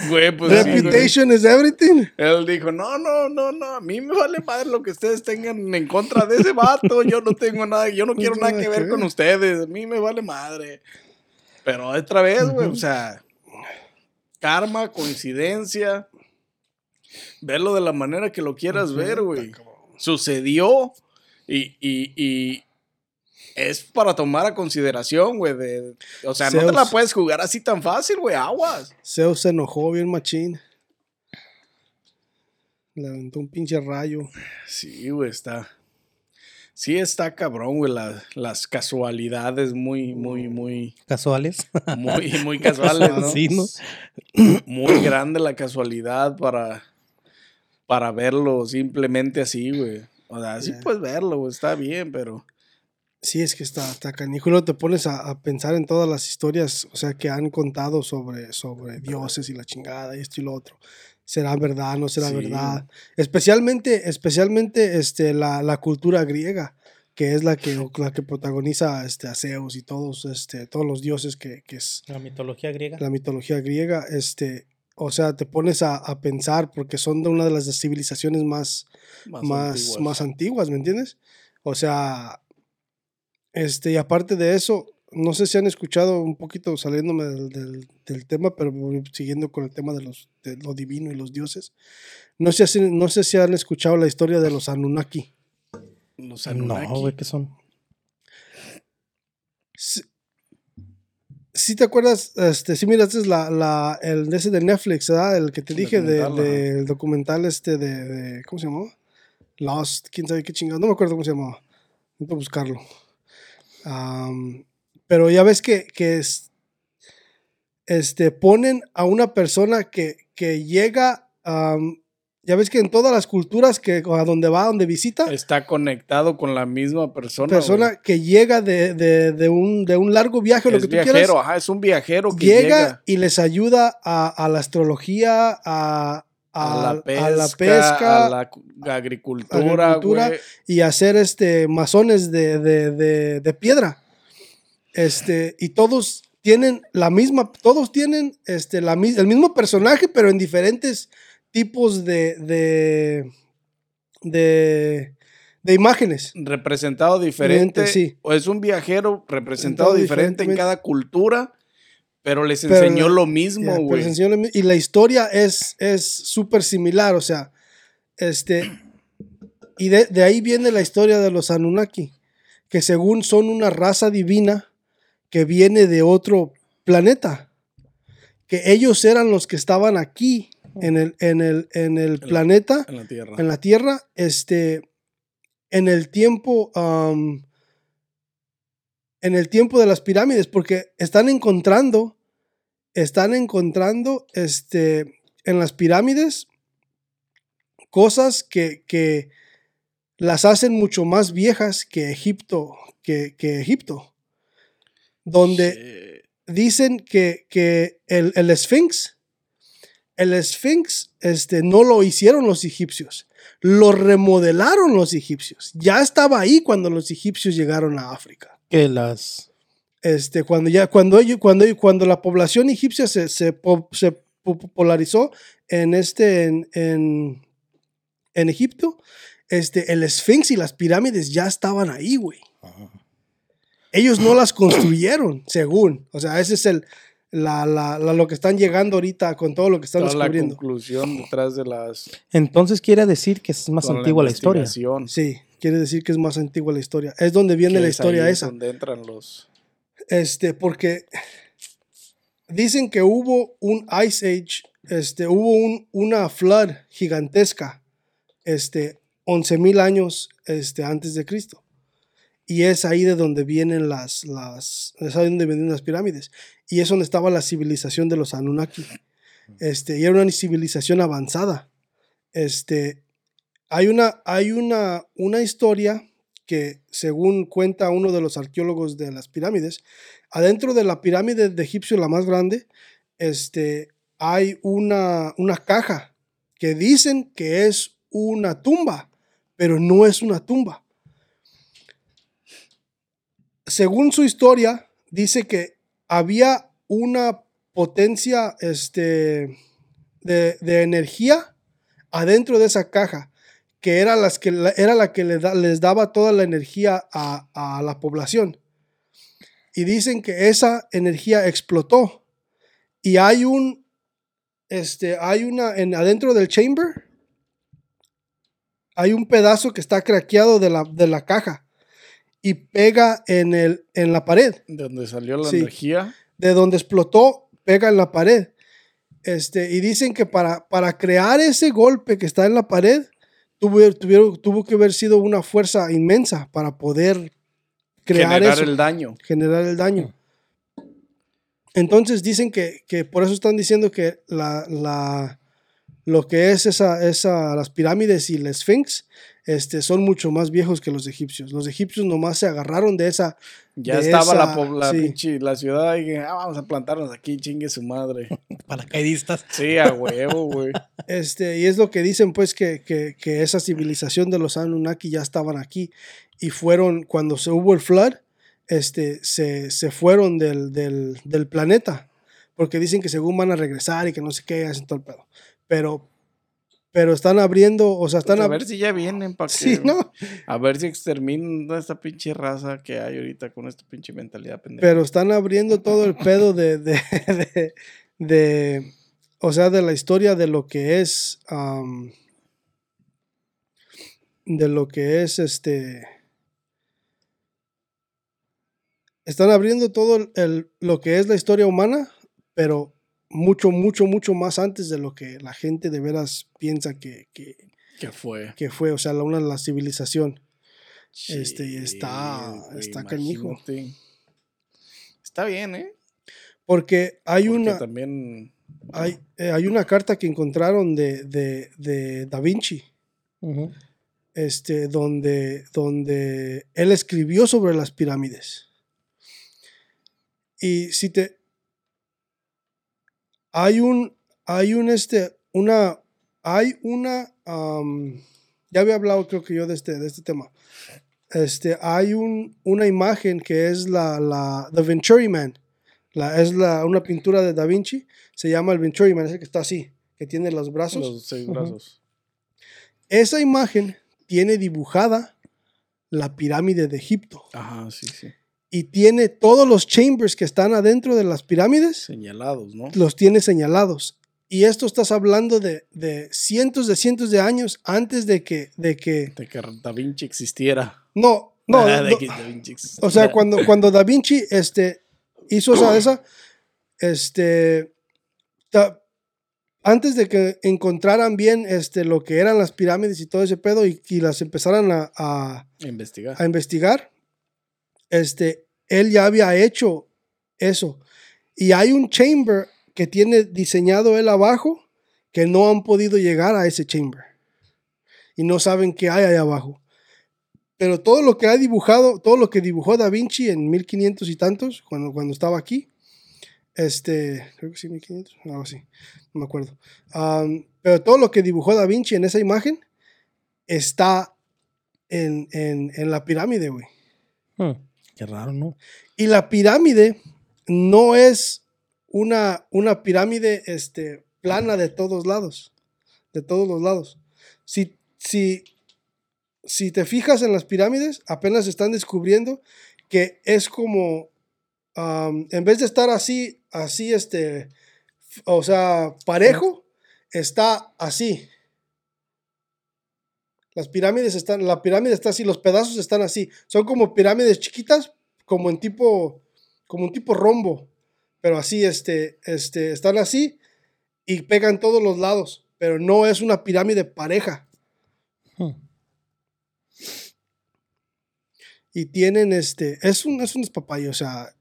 [0.08, 0.70] Güey, pues sí.
[0.70, 2.06] Reputation is everything.
[2.16, 5.74] Él dijo, no, no, no, no, a mí me vale madre lo que ustedes tengan
[5.74, 7.02] en contra de ese vato.
[7.02, 9.64] Yo no tengo nada, yo no quiero nada que ver con ustedes.
[9.64, 10.82] A mí me vale madre.
[11.64, 13.22] Pero otra vez, güey, o sea,
[14.38, 16.08] karma, coincidencia.
[17.40, 19.52] Verlo de la manera que lo quieras ver, güey.
[19.96, 20.92] Sucedió
[21.46, 22.65] y, y, y
[23.56, 25.54] es para tomar a consideración, güey.
[25.56, 28.94] de- O sea, no te la puedes jugar así tan fácil, güey, aguas.
[29.04, 30.60] Zeus se enojó bien machín.
[32.94, 34.20] Le aventó un pinche rayo.
[34.66, 35.68] Sí, güey, está.
[36.72, 37.92] Sí, está cabrón, güey.
[37.92, 41.58] la- las casualidades muy, muy, muy, Casuales.
[41.96, 43.28] muy, muy casuales, ¿no?
[43.30, 43.64] Sí, ¿no?
[44.66, 46.82] Muy grande la casualidad para,
[47.86, 50.02] para verlo simplemente así, güey.
[50.28, 50.80] O sea, sí Ya.
[50.80, 52.44] puedes verlo, güey, está bien, pero.
[53.22, 54.12] Sí, es que está, está
[54.64, 58.52] te pones a, a pensar en todas las historias, o sea, que han contado sobre,
[58.52, 60.78] sobre dioses y la chingada y esto y lo otro.
[61.24, 61.96] ¿Será verdad?
[61.96, 62.36] ¿No será Sí.
[62.36, 62.86] verdad?
[63.16, 66.76] Especialmente, especialmente este, la, la cultura griega,
[67.16, 71.00] que es la que, la que protagoniza este, a Zeus y todos, este, todos los
[71.02, 72.98] dioses que, que es La mitología griega.
[73.00, 74.04] la mitología griega.
[74.08, 78.44] Este, o sea, te pones a, a pensar porque son de una de las civilizaciones
[78.44, 78.86] más,
[79.24, 80.00] Más, más, antiguas.
[80.00, 81.18] más antiguas, ¿me entiendes?
[81.64, 82.40] O sea,
[83.56, 87.88] este, y aparte de eso, no sé si han escuchado un poquito saliéndome del, del-
[88.04, 88.72] del tema, pero
[89.12, 91.72] siguiendo con el tema de, los, de lo divino y los dioses.
[92.38, 95.32] No sé, si, no sé si han escuchado la historia de los Anunnaki.
[96.18, 97.00] Los No, Anunnaki.
[97.00, 97.50] güey, ¿qué son?
[99.74, 100.02] Si,
[101.54, 105.36] si te acuerdas, este, si miraste la, la, el de ese de Netflix, ¿verdad?
[105.38, 108.92] El que te El dije de- del documental este de, de- ¿cómo se llamaba?
[109.58, 111.62] Lost, quién sabe qué chingado, no me acuerdo cómo se llamaba.
[112.18, 112.80] Voy a buscarlo.
[115.06, 116.50] Pero ya ves que, que es,
[117.86, 121.30] este, ponen a una persona que, que llega,
[122.42, 126.36] ya ves que en todas las culturas que a donde va, donde visita, Está conectado
[126.36, 127.48] con la misma persona.
[127.48, 130.92] persona que llega de, de- de un, de un largo viaje, lo Es que tú
[130.92, 133.02] viajero, quieras, ajá, es un viajero que llega, llega.
[133.06, 136.25] y les ayuda a, a la astrología, a,
[136.56, 139.60] a- a la pesca, a la pesca a la cu- agricultura,
[140.66, 144.02] y hacer este, masones de, de- de- de piedra.
[144.92, 150.38] Este, y todos tienen la misma, todos tienen este, la, el mismo personaje, pero en
[150.38, 151.10] diferentes
[151.50, 153.30] tipos de, de,
[154.22, 156.32] de, imágenes.
[156.34, 157.86] representado diferente.
[157.86, 158.16] Sí.
[158.22, 161.52] O es un viajero representado diferente en cada cultura,
[162.26, 164.02] pero les enseñó lo mismo, güey.
[164.52, 167.52] y la historia es es súper similar, o sea,
[168.16, 168.68] este,
[169.78, 172.12] y de, de ahí viene la historia de los Anunnaki,
[172.68, 174.72] que según son una raza divina
[175.30, 177.52] que viene de otro planeta,
[178.48, 180.50] que ellos eran los que estaban aquí
[180.82, 183.36] en el, en el, en el la- planeta, En la tierra.
[183.38, 184.82] en la Tierra, este,
[185.70, 186.72] en el tiempo,
[189.20, 192.15] en el tiempo de las pirámides, porque están encontrando,
[192.96, 196.48] están encontrando, este, en las pirámides
[197.90, 199.28] cosas que, que
[200.16, 204.14] las hacen mucho más viejas que Egipto, que, que Egipto,
[205.24, 209.18] donde dicen que, que el, el Sphinx,
[210.16, 213.28] el Sphinx este, no lo hicieron los egipcios,
[213.60, 215.72] lo remodelaron los egipcios.
[215.74, 218.58] Ya estaba ahí cuando los egipcios llegaron a África.
[218.70, 219.45] Que las.
[220.14, 224.58] Este, cuando, ya, cuando, ellos- cuando, cuando la población egipcia se, se, po- se po-
[224.58, 225.32] popularizó
[225.68, 227.42] en, este, en, en,
[228.34, 228.98] en Egipto,
[229.48, 232.38] este, el Sphinx y las pirámides ya estaban ahí, güey.
[233.92, 236.06] Ellos no las construyeron, según.
[236.12, 236.84] O sea, ese es el.
[237.30, 240.24] la, la, la- lo que están llegando ahorita con todo lo que están Toda la
[240.24, 240.56] descubriendo.
[240.56, 242.10] conclusión detrás de las.
[242.32, 244.66] Entonces quiere decir que es más antigua la historia.
[244.66, 247.14] Sí, quiere decir que es más antigua la historia.
[247.18, 248.46] Es donde viene la es historia ahí esa.
[248.46, 249.48] Donde entran los.
[250.08, 251.06] Este, porque
[252.48, 257.82] dicen que hubo un Ice Age, este, hubo un, una flood gigantesca,
[258.44, 261.62] este, 11.000 años este, antes de Cristo.
[262.46, 266.30] Y es ahí de donde vienen las, las, es ahí donde vienen las pirámides.
[266.68, 268.86] Y es donde estaba la civilización de los Anunnaki.
[269.58, 271.68] Este, y era una civilización avanzada.
[272.32, 273.02] Este,
[273.68, 276.08] hay una, hay una, una historia
[276.46, 279.80] que, según cuenta uno de los arqueólogos de las pirámides,
[280.30, 282.66] adentro de la pirámide de Egipcio, la más grande,
[283.18, 283.88] este,
[284.18, 285.34] hay una,
[285.66, 286.14] caja
[286.54, 289.10] que dicen que es una tumba,
[289.56, 290.84] pero no es una tumba.
[293.66, 295.76] Según su historia, dice que
[296.08, 297.42] había una
[297.72, 299.58] potencia este,
[300.22, 301.56] de, de energía
[302.10, 303.30] adentro de esa caja,
[303.86, 307.46] que era, las que, la- era la que da- les daba toda la energía a,
[307.54, 308.58] a la población.
[309.76, 312.26] Y dicen que esa energía explotó.
[313.00, 313.86] Y hay un,
[314.68, 317.04] este, hay una, en, adentro del chamber,
[318.96, 321.64] hay un pedazo que está craqueado de la, de la caja
[322.42, 325.58] y pega en, el, en la pared De donde salió la Sí.
[325.58, 326.12] energía.
[326.38, 328.48] de donde explotó, pega en la pared.
[329.22, 333.04] Este, y dicen que para, para crear ese golpe que está en la pared,
[333.58, 337.32] tuvo, tuvieron- tuvo que haber sido una fuerza inmensa para poder
[338.04, 339.14] crear generar eso, el daño.
[339.24, 340.14] generar el daño.
[341.74, 345.38] Entonces dicen que, que por eso están diciendo que la, la-
[346.04, 349.06] lo que es esa, esa, las pirámides y la Sphinx
[349.46, 351.52] este, son mucho más viejos que los egipcios.
[351.52, 353.36] Los egipcios nomás se agarraron de esa,
[353.76, 354.96] Ya de estaba la, esa- la sí.
[354.98, 358.28] pinche- la ciudad y que, ah, vamos a plantarnos aquí, chingue su madre.
[358.66, 359.44] Paracaidistas.
[359.50, 360.72] Sí, a huevo, güey.
[361.06, 365.10] Este, y es lo que dicen, pues, que, que- que esa civilización de los Anunnaki
[365.10, 365.90] ya estaban aquí
[366.40, 368.14] y fueron, cuando se hubo el flood,
[368.68, 372.08] este, se, se fueron del, del- del planeta,
[372.56, 375.04] porque dicen que según van a regresar y que no sé qué, hacen todo el
[375.04, 375.26] pedo.
[375.68, 376.08] Pero,
[376.92, 379.54] pero están abriendo, o sea, están Pues a ver si ya vienen para que.
[379.54, 380.12] Sí, ¿no?
[380.46, 384.62] A ver si exterminan toda esta pinche raza que hay ahorita con esta pinche mentalidad
[384.62, 384.80] pendeja.
[384.88, 387.74] Pero están abriendo todo el pedo de, de, de,
[388.18, 388.92] de-
[389.38, 391.40] o sea, de la historia de lo que es,
[394.46, 396.06] de lo que es este,
[399.24, 402.10] están abriendo todo el- lo que es la historia humana,
[402.54, 402.94] pero
[403.28, 407.56] mucho, mucho, mucho más antes de lo que la gente de veras piensa que, que,
[407.98, 408.52] ¿Qué fue?
[408.56, 410.40] que fue, o sea, la, una, la civilización.
[411.28, 413.58] Este, está- está canijo.
[415.24, 415.92] Está bien, ¿eh?
[416.66, 417.78] Porque hay Porque una...
[417.78, 418.52] también.
[418.92, 422.84] Hay, eh, hay una carta que encontraron de, de, de Da Vinci,
[424.34, 428.66] este, donde, donde él escribió sobre las pirámides.
[430.60, 431.35] Y si te...
[433.58, 435.98] Hay un, hay un, este, una,
[436.42, 438.20] hay una, am,
[438.70, 440.50] ya había hablado creo que yo de este, de este tema.
[441.30, 445.58] Este, hay un, una imagen que es la, la, The Venturi Man.
[446.12, 448.06] La, es la, una pintura de Da Vinci.
[448.34, 451.00] Se llama el Venturi Man, es el que está así, que tiene los brazos.
[451.00, 452.02] Los seis brazos.
[453.08, 453.96] Esa imagen
[454.26, 455.34] tiene dibujada
[456.10, 458.28] la pirámide de Egipto Ajá, sí, sí.
[458.70, 462.88] Y tiene todos los chambers que están adentro de las pirámides, Señalados, ¿no?
[462.94, 464.18] los tiene señalados.
[464.48, 468.96] Y esto estás hablando de, de cientos de cientos de años antes de que, de
[468.96, 471.02] que, De que Da Vinci existiera.
[471.14, 473.06] no, no, Ah, de que Da Vinci existiera.
[473.08, 475.02] o sea, cuando, cuando Da Vinci este,
[475.50, 476.22] hizo esa, esa,
[477.00, 477.92] este,
[478.70, 479.02] ta-
[479.82, 483.86] antes de que encontraran bien este, lo que eran las pirámides y todo ese pedo
[483.86, 486.36] y, y las empezaran a- a, Investigar.
[486.40, 487.12] a investigar,
[488.10, 490.08] este, él ya había hecho
[490.58, 491.00] eso.
[491.54, 494.82] Y hay un chamber que tiene diseñado él abajo
[495.32, 497.22] que no han podido llegar a ese chamber.
[498.36, 499.82] Y no saben qué hay ahí abajo.
[500.78, 504.36] Pero todo lo que ha dibujado, todo lo que dibujó Da Vinci en 1500 y
[504.36, 505.90] tantos, cuando, cuando estaba aquí,
[506.74, 508.76] este, creo que sí, 1500, algo así,
[509.32, 509.78] no me acuerdo.
[510.82, 512.80] Pero todo lo que dibujó Da Vinci en esa imagen
[513.66, 514.34] está
[515.08, 516.86] en, en, en la pirámide, güey.
[517.56, 517.72] Hmm,
[518.16, 518.76] Qué raro, ¿no?
[519.16, 520.20] Y la pirámide
[520.66, 521.62] no es
[522.08, 525.72] una, una pirámide este, plana de todos lados,
[526.32, 527.18] de todos los lados.
[527.64, 528.64] Si, si,
[529.62, 532.60] si te fijas en las pirámides, apenas están descubriendo
[533.08, 534.30] que es como,
[534.96, 537.68] en vez de estar así así, este,
[538.44, 539.84] o sea, parejo,
[540.30, 541.48] está así.
[543.76, 546.50] Las pirámides están, la pirámide está así, los pedazos están así.
[546.66, 548.12] Son como pirámides chiquitas,
[548.44, 549.42] como en tipo,
[549.86, 550.88] como un tipo rombo.
[551.42, 553.58] Pero así, este, este, están así
[554.24, 555.66] y pegan todos los lados.
[555.78, 557.68] Pero no es una pirámide pareja.
[558.56, 558.70] Hmm.
[561.92, 564.54] Y tienen este, es un, es un despapalle, o sea,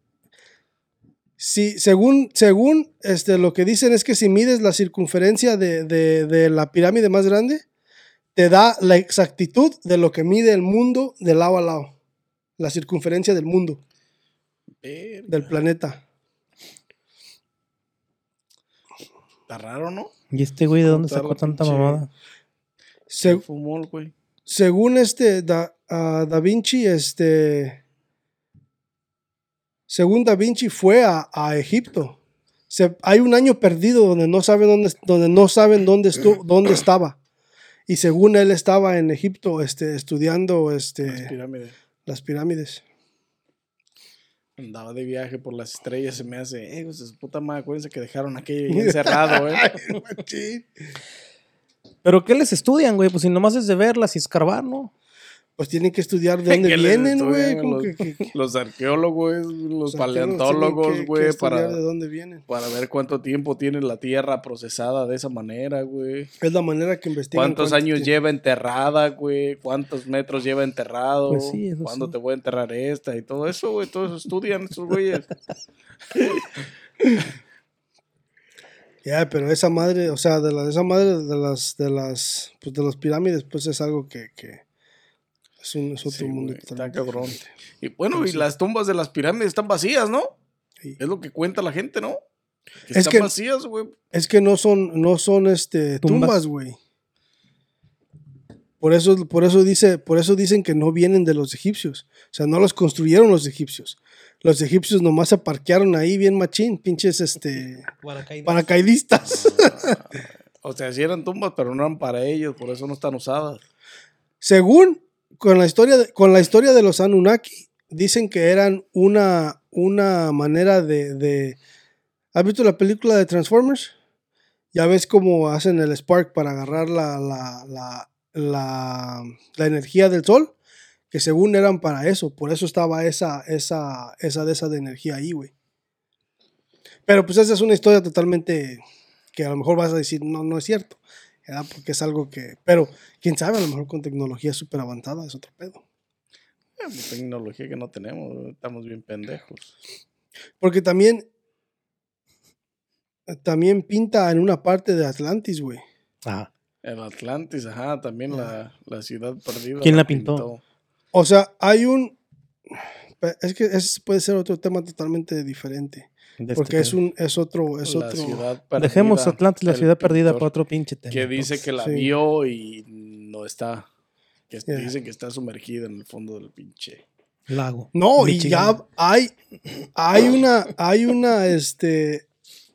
[1.38, 6.28] si, según, según este, lo que dicen es que si mides la circunferencia de, de-
[6.28, 7.61] de la pirámide más grande,
[8.36, 11.96] te da la exactitud de lo que mide el mundo de lado a lado.
[12.58, 13.84] La circunferencia del mundo,
[14.84, 16.08] Verga, del planeta.
[19.42, 20.10] Está raro, ¿no?
[20.32, 22.10] ¿Y este güey de dónde sacó tanta pinche- mamada?
[23.08, 24.14] Se- Se fumó el güey.
[24.44, 27.84] según este da, ah, Da Vinci, este.
[29.86, 32.20] Según Da Vinci fue a, a Egipto.
[32.68, 36.74] Se- hay un año perdido donde no saben dónde, donde no saben dónde, estu- dónde
[36.74, 37.20] estaba.
[37.88, 41.72] Y según él estaba en Egipto este, estudiando Las este, pirámides.
[42.06, 42.84] las pirámides.
[44.58, 48.00] Andaba de viaje por las estrellas, se me hace, eh, su puta madre, acuérdense que
[48.00, 49.54] dejaron aquello encerrado, eh.
[49.56, 50.66] Ay.
[52.02, 53.10] ¿Pero qué les estudian, güey?
[53.10, 54.94] Pues si nomás es de verlas y escarbar, ¿no?
[55.58, 57.56] Pues tienen que estudiar de dónde vienen, güey.
[57.56, 62.41] los, que- que- que- los arqueólogos, los paleontólogos, güey, estudiar para, de dónde vienen.
[62.45, 66.28] para ver cuánto tiempo tiene la Tierra procesada de esa manera, güey.
[66.41, 67.41] Es la manera que investigan.
[67.45, 68.06] ¿Cuántos cuánto años tiempo.
[68.06, 69.56] lleva enterrada, güey?
[69.56, 71.30] ¿Cuántos metros lleva enterrado?
[71.30, 72.12] Pues sí, ¿Cuándo sí.
[72.12, 73.16] te voy a enterrar esta?
[73.16, 73.88] Y todo eso, güey.
[73.88, 75.26] Todo eso estudian estos güeyes.
[79.03, 82.74] Ya, pero esa madre, o sea, de la, esa madre de las, de las, pues
[82.74, 84.62] de las pirámides, pues es algo que, que
[85.66, 87.30] es, un, es otro Sí, mundo Está cabrón.
[87.82, 90.38] Y bueno, y las tumbas de las pirámides están vacías, ¿no?
[90.82, 90.95] Sí.
[90.99, 92.18] Es lo que cuenta la gente, ¿no?
[92.88, 93.89] Que Es están que- vacías, güey.
[94.11, 96.45] Es que no son, no son este Tumbas.
[96.47, 96.76] güey.
[98.80, 102.05] Por eso, por eso dice, por eso dicen que no vienen de los egipcios.
[102.26, 103.97] O sea, no los construyeron los egipcios.
[104.41, 107.84] Los egipcios nomás se parquearon ahí bien machín, pinches este
[108.45, 109.47] paracaidistas.
[110.61, 113.59] O sea, sí eran tumbas, pero no eran para ellos, por eso no están usadas.
[114.39, 115.01] Según
[115.46, 120.32] con la historia de, con la historia de los Anunnaki, dicen que eran una, una
[120.32, 121.60] manera de, de-
[122.34, 123.91] ¿Has visto la película de Transformers?
[124.74, 128.10] Ya ves cómo hacen el spark para agarrar la, la, la,
[129.56, 130.56] la, energía del sol,
[131.12, 135.18] que según eran para eso, por eso estaba esa, esa, esa de esa de energía
[135.18, 135.54] ahí, güey.
[137.06, 138.80] Pero pues esa es una historia totalmente
[139.32, 140.98] que a lo mejor vas a decir, no, no es cierto,
[141.48, 141.66] ¿verdad?
[141.74, 142.88] Porque es algo que, pero
[143.22, 145.84] quién sabe, a lo mejor con tecnología súper avanzada es otro pedo.
[146.78, 150.10] Pues, tecnología que no tenemos, estamos bien pendejos.
[150.60, 151.28] Porque también,
[153.43, 155.80] también pinta en una parte de Atlantis, güey.
[156.26, 156.52] Ah.
[156.86, 159.80] El Atlantis, ajá, también la, la ciudad perdida.
[159.80, 160.62] ¿Quién la pintó?
[161.12, 162.16] O sea, hay un...
[163.41, 166.12] Es que ese puede ser otro tema totalmente diferente.
[166.38, 168.88] De este Porque es un es otro es la otro ciudad perdida.
[168.88, 171.12] Dejemos Atlantis, la ciudad perdida, para otro pinche tema.
[171.14, 171.92] Que dice que la Sí.
[171.92, 173.88] vio y no está.
[174.50, 174.78] Que Yeah.
[174.78, 177.06] dice que está sumergida en el fondo del pinche.
[177.48, 177.90] Lago.
[177.94, 179.30] No, y ya hay
[179.94, 182.28] hay una hay una este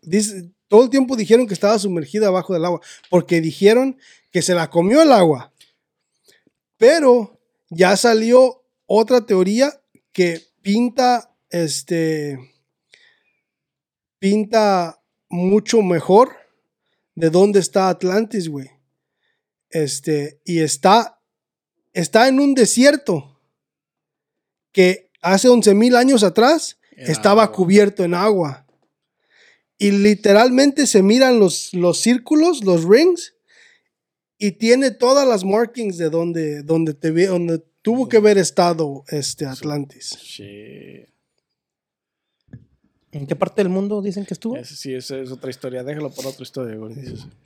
[0.02, 3.96] dice todo el tiempo dijeron que estaba sumergida abajo del agua porque dijeron
[4.30, 5.52] que se la comió el agua.
[6.76, 7.38] Pero
[7.68, 9.80] ya salió otra teoría
[10.12, 12.38] que pinta este
[14.20, 16.30] pinta mucho mejor
[17.16, 18.70] de dónde está Atlantis, güey.
[19.70, 21.20] Este, y está,
[21.92, 23.40] está en un desierto
[24.72, 27.54] que hace 11 mil años atrás estaba agua.
[27.54, 28.66] cubierto en agua.
[29.78, 33.34] Y literalmente se miran los, los círculos, los rings,
[34.36, 39.04] y tiene todas las markings de donde, donde, te ve, donde tuvo que haber estado
[39.08, 40.16] este Atlantis.
[40.18, 41.10] Shit.
[43.12, 44.56] ¿En qué parte del mundo dicen que estuvo?
[44.56, 45.82] Ese sí, esa es otra historia.
[45.82, 46.94] Déjalo para otra historia, güey.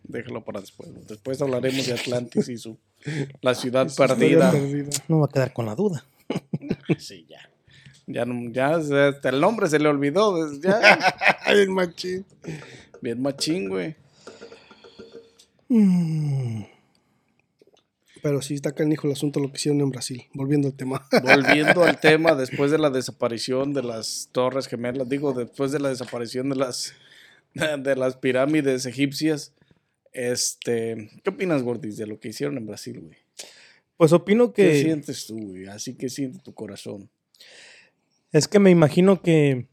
[0.03, 0.91] Déjalo para después.
[1.09, 2.77] Después hablaremos de Atlantis y su
[3.41, 4.51] la ciudad perdida.
[4.51, 4.91] perdida.
[5.09, 6.05] No va a quedar con la duda.
[6.99, 7.39] Sí, ya.
[8.07, 10.53] Ya, ya hasta el nombre se le olvidó.
[10.61, 10.99] Ya.
[11.45, 12.25] Ay, machín.
[13.01, 13.97] Bien machín, güey.
[15.69, 16.63] Mm.
[18.25, 20.25] Pero sí está canijo el asunto lo que hicieron en Brasil.
[20.33, 21.07] Volviendo al tema.
[21.23, 25.91] Volviendo al tema, después de la desaparición de las Torres Gemelas, digo, después de la
[25.91, 26.95] desaparición de las,
[27.53, 29.53] de las pirámides egipcias,
[30.15, 33.19] este, ¿qué opinas, Gordis, de lo que hicieron en Brasil, güey?
[33.99, 35.67] Pues opino ¿Qué que sientes tú, güey?
[35.67, 37.11] Así que siente tu corazón.
[38.33, 39.69] es que me imagino que